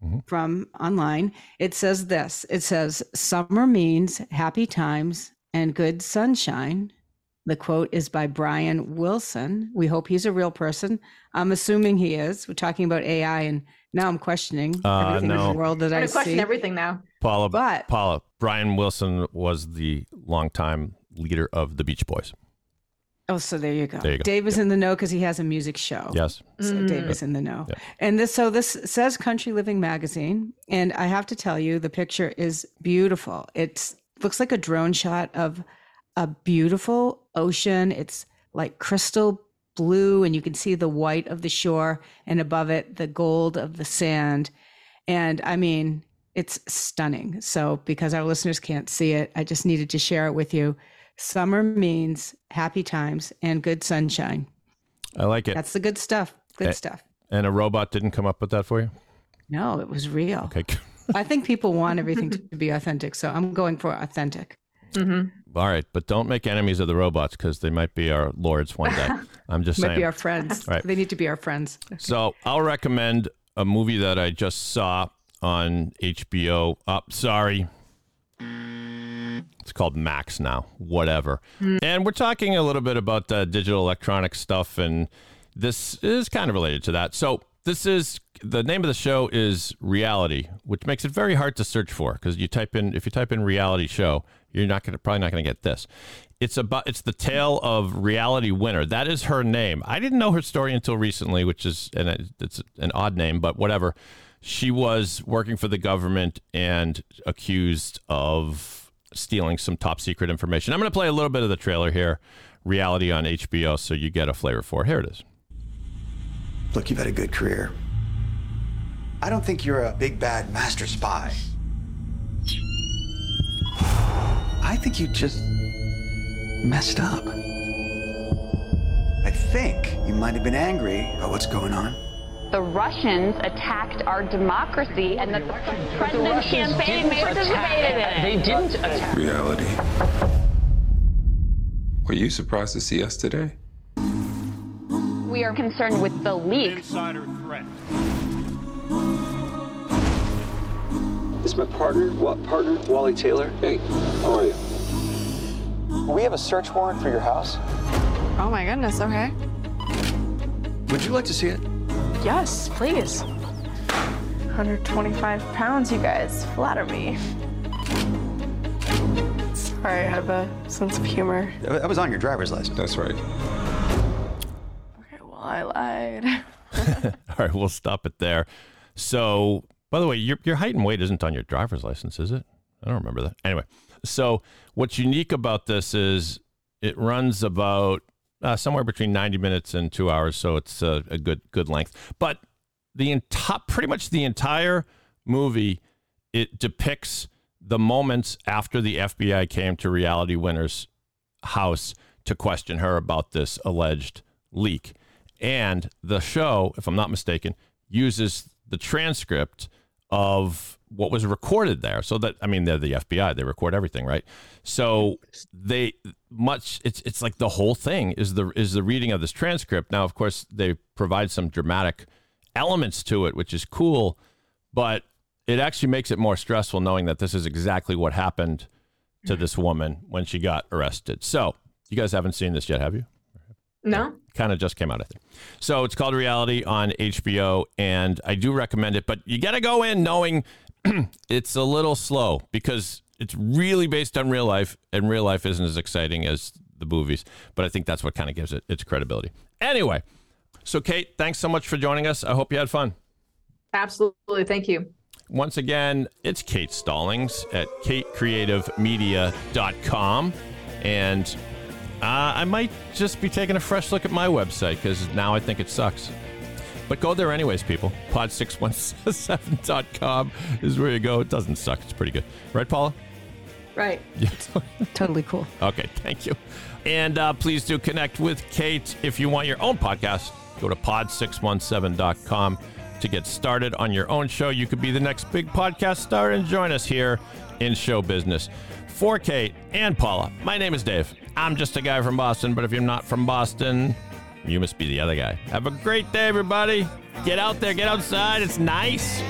[0.03, 0.20] mm-hmm.
[0.26, 1.33] from online.
[1.59, 2.47] It says this.
[2.49, 6.93] It says summer means happy times and good sunshine.
[7.47, 9.70] The quote is by Brian Wilson.
[9.74, 11.01] We hope he's a real person.
[11.34, 12.47] I'm assuming he is.
[12.47, 13.62] We're talking about AI and
[13.93, 15.49] now I'm questioning Uh, everything in no.
[15.53, 16.40] the world that I'm I going question see.
[16.40, 17.03] everything now.
[17.20, 22.32] Paula But- Paula, Brian Wilson was the longtime leader of the Beach Boys.
[23.28, 23.99] Oh, so there you go.
[23.99, 24.22] There you go.
[24.22, 26.11] Dave is in the know because he has a music show.
[26.12, 26.43] Yes.
[26.61, 27.66] So Dave is in the know.
[27.68, 27.74] Yeah.
[27.99, 31.88] And this, so this says Country Living Magazine, and I have to tell you, the
[31.90, 33.47] picture is beautiful.
[33.55, 35.62] It looks like a drone shot of
[36.17, 37.93] a beautiful ocean.
[37.93, 39.41] It's like crystal
[39.77, 43.57] blue, and you can see the white of the shore, and above it, the gold
[43.57, 44.51] of the sand.
[45.09, 46.05] And I mean,
[46.35, 47.41] it's stunning.
[47.41, 50.77] So, because our listeners can't see it, I just needed to share it with you.
[51.17, 54.47] Summer means happy times and good sunshine.
[55.17, 55.55] I like it.
[55.55, 56.35] That's the good stuff.
[56.57, 56.73] Good Eh.
[56.73, 57.03] stuff.
[57.31, 58.91] and a robot didn't come up with that for you?
[59.49, 60.51] No, it was real.
[60.55, 60.65] Okay.
[61.15, 64.55] I think people want everything to be authentic, so I'm going for authentic.
[64.95, 65.25] hmm
[65.55, 68.77] All right, but don't make enemies of the robots because they might be our lords
[68.79, 69.09] one day.
[69.49, 69.99] I'm just Might saying.
[70.01, 70.67] be our friends.
[70.67, 70.83] Right.
[70.83, 71.79] They need to be our friends.
[71.99, 75.09] So I'll recommend a movie that I just saw
[75.43, 76.77] on HBO.
[76.87, 77.69] Up, sorry.
[78.41, 81.41] It's called Max now, whatever.
[81.83, 85.09] And we're talking a little bit about uh, digital electronic stuff, and
[85.55, 87.15] this is kind of related to that.
[87.15, 91.55] So this is the name of the show is Reality, which makes it very hard
[91.57, 94.85] to search for because you type in if you type in reality show, you're not
[94.85, 95.87] going to probably not going to get this.
[96.41, 98.85] It's about it's the tale of reality winner.
[98.85, 99.83] That is her name.
[99.87, 103.57] I didn't know her story until recently, which is and it's an odd name, but
[103.57, 103.95] whatever.
[104.45, 110.73] She was working for the government and accused of stealing some top secret information.
[110.73, 112.19] I'm going to play a little bit of the trailer here.
[112.65, 114.89] Reality on HBO, so you get a flavor for it.
[114.89, 115.23] Here it is.
[116.75, 117.73] Look, you've had a good career.
[119.21, 121.33] I don't think you're a big bad master spy.
[124.63, 125.43] I think you just
[126.65, 127.27] messed up.
[129.25, 131.95] I think you might have been angry about what's going on.
[132.53, 138.23] the Russians attacked our democracy and that the president's campaign participated in it.
[138.23, 139.17] They didn't attack.
[139.17, 139.65] Reality.
[142.05, 143.53] Were you surprised to see us today?
[145.31, 146.77] We are concerned with the leak.
[146.79, 147.65] Insider threat.
[151.43, 153.51] This is my partner, what partner, Wally Taylor.
[153.61, 153.78] Hey,
[154.22, 154.55] how are you?
[156.07, 157.57] We have a search warrant for your house.
[158.38, 159.32] Oh my goodness, okay.
[160.90, 161.59] Would you like to see it?
[162.22, 163.24] Yes, please.
[163.24, 166.45] 125 pounds, you guys.
[166.55, 167.18] Flatter me.
[169.53, 171.53] Sorry, I have a sense of humor.
[171.62, 172.78] That was on your driver's license.
[172.78, 173.16] That's right.
[175.01, 176.24] Okay, well, I lied.
[177.30, 178.47] All right, we'll stop it there.
[178.95, 182.32] So, by the way, your your height and weight isn't on your driver's license, is
[182.32, 182.47] it?
[182.82, 183.36] I don't remember that.
[183.45, 183.64] Anyway,
[184.03, 184.40] so
[184.72, 186.40] what's unique about this is
[186.80, 188.01] it runs about
[188.40, 192.14] uh, somewhere between 90 minutes and two hours, so it's a, a good good length.
[192.18, 192.38] But
[192.95, 194.86] the entire, pretty much the entire
[195.26, 195.78] movie,
[196.32, 197.28] it depicts
[197.61, 200.88] the moments after the FBI came to Reality Winner's
[201.45, 204.22] house to question her about this alleged
[204.53, 204.95] leak.
[205.38, 207.55] And the show, if I'm not mistaken,
[207.90, 209.68] uses the transcript
[210.13, 212.03] of what was recorded there.
[212.03, 214.25] So that I mean they're the FBI, they record everything, right?
[214.63, 215.19] So
[215.53, 215.95] they
[216.31, 219.91] much it's it's like the whole thing is the is the reading of this transcript.
[219.91, 222.05] Now, of course, they provide some dramatic
[222.55, 224.19] elements to it, which is cool,
[224.73, 225.05] but
[225.47, 228.69] it actually makes it more stressful knowing that this is exactly what happened
[229.27, 231.25] to this woman when she got arrested.
[231.25, 231.55] So,
[231.89, 233.07] you guys haven't seen this yet, have you?
[233.83, 234.15] No?
[234.35, 235.22] Kind of just came out, I think.
[235.61, 239.07] So it's called Reality on HBO, and I do recommend it.
[239.07, 240.45] But you got to go in knowing
[241.28, 245.64] it's a little slow because it's really based on real life, and real life isn't
[245.64, 247.24] as exciting as the movies.
[247.55, 249.30] But I think that's what kind of gives it its credibility.
[249.61, 250.03] Anyway,
[250.64, 252.24] so Kate, thanks so much for joining us.
[252.24, 252.95] I hope you had fun.
[253.72, 254.45] Absolutely.
[254.45, 254.93] Thank you.
[255.28, 260.33] Once again, it's Kate Stallings at katecreativemedia.com.
[260.83, 261.37] And
[262.03, 265.41] uh, I might just be taking a fresh look at my website because now I
[265.41, 266.11] think it sucks.
[266.89, 267.93] But go there anyways, people.
[268.11, 270.33] Pod617.com
[270.63, 271.21] is where you go.
[271.21, 271.81] It doesn't suck.
[271.83, 272.25] It's pretty good.
[272.53, 272.93] Right, Paula?
[273.75, 274.01] Right.
[274.19, 274.31] Yeah.
[274.95, 275.47] Totally cool.
[275.63, 276.35] okay, thank you.
[276.85, 280.33] And uh, please do connect with Kate if you want your own podcast.
[280.61, 282.59] Go to pod617.com
[283.01, 284.51] to get started on your own show.
[284.51, 287.19] You could be the next big podcast star and join us here
[287.61, 288.49] in show business.
[288.89, 291.13] For Kate and Paula, my name is Dave.
[291.37, 293.95] I'm just a guy from Boston, but if you're not from Boston,
[294.45, 295.35] you must be the other guy.
[295.47, 296.87] Have a great day, everybody.
[297.24, 298.43] Get out there, get outside.
[298.43, 299.22] It's nice.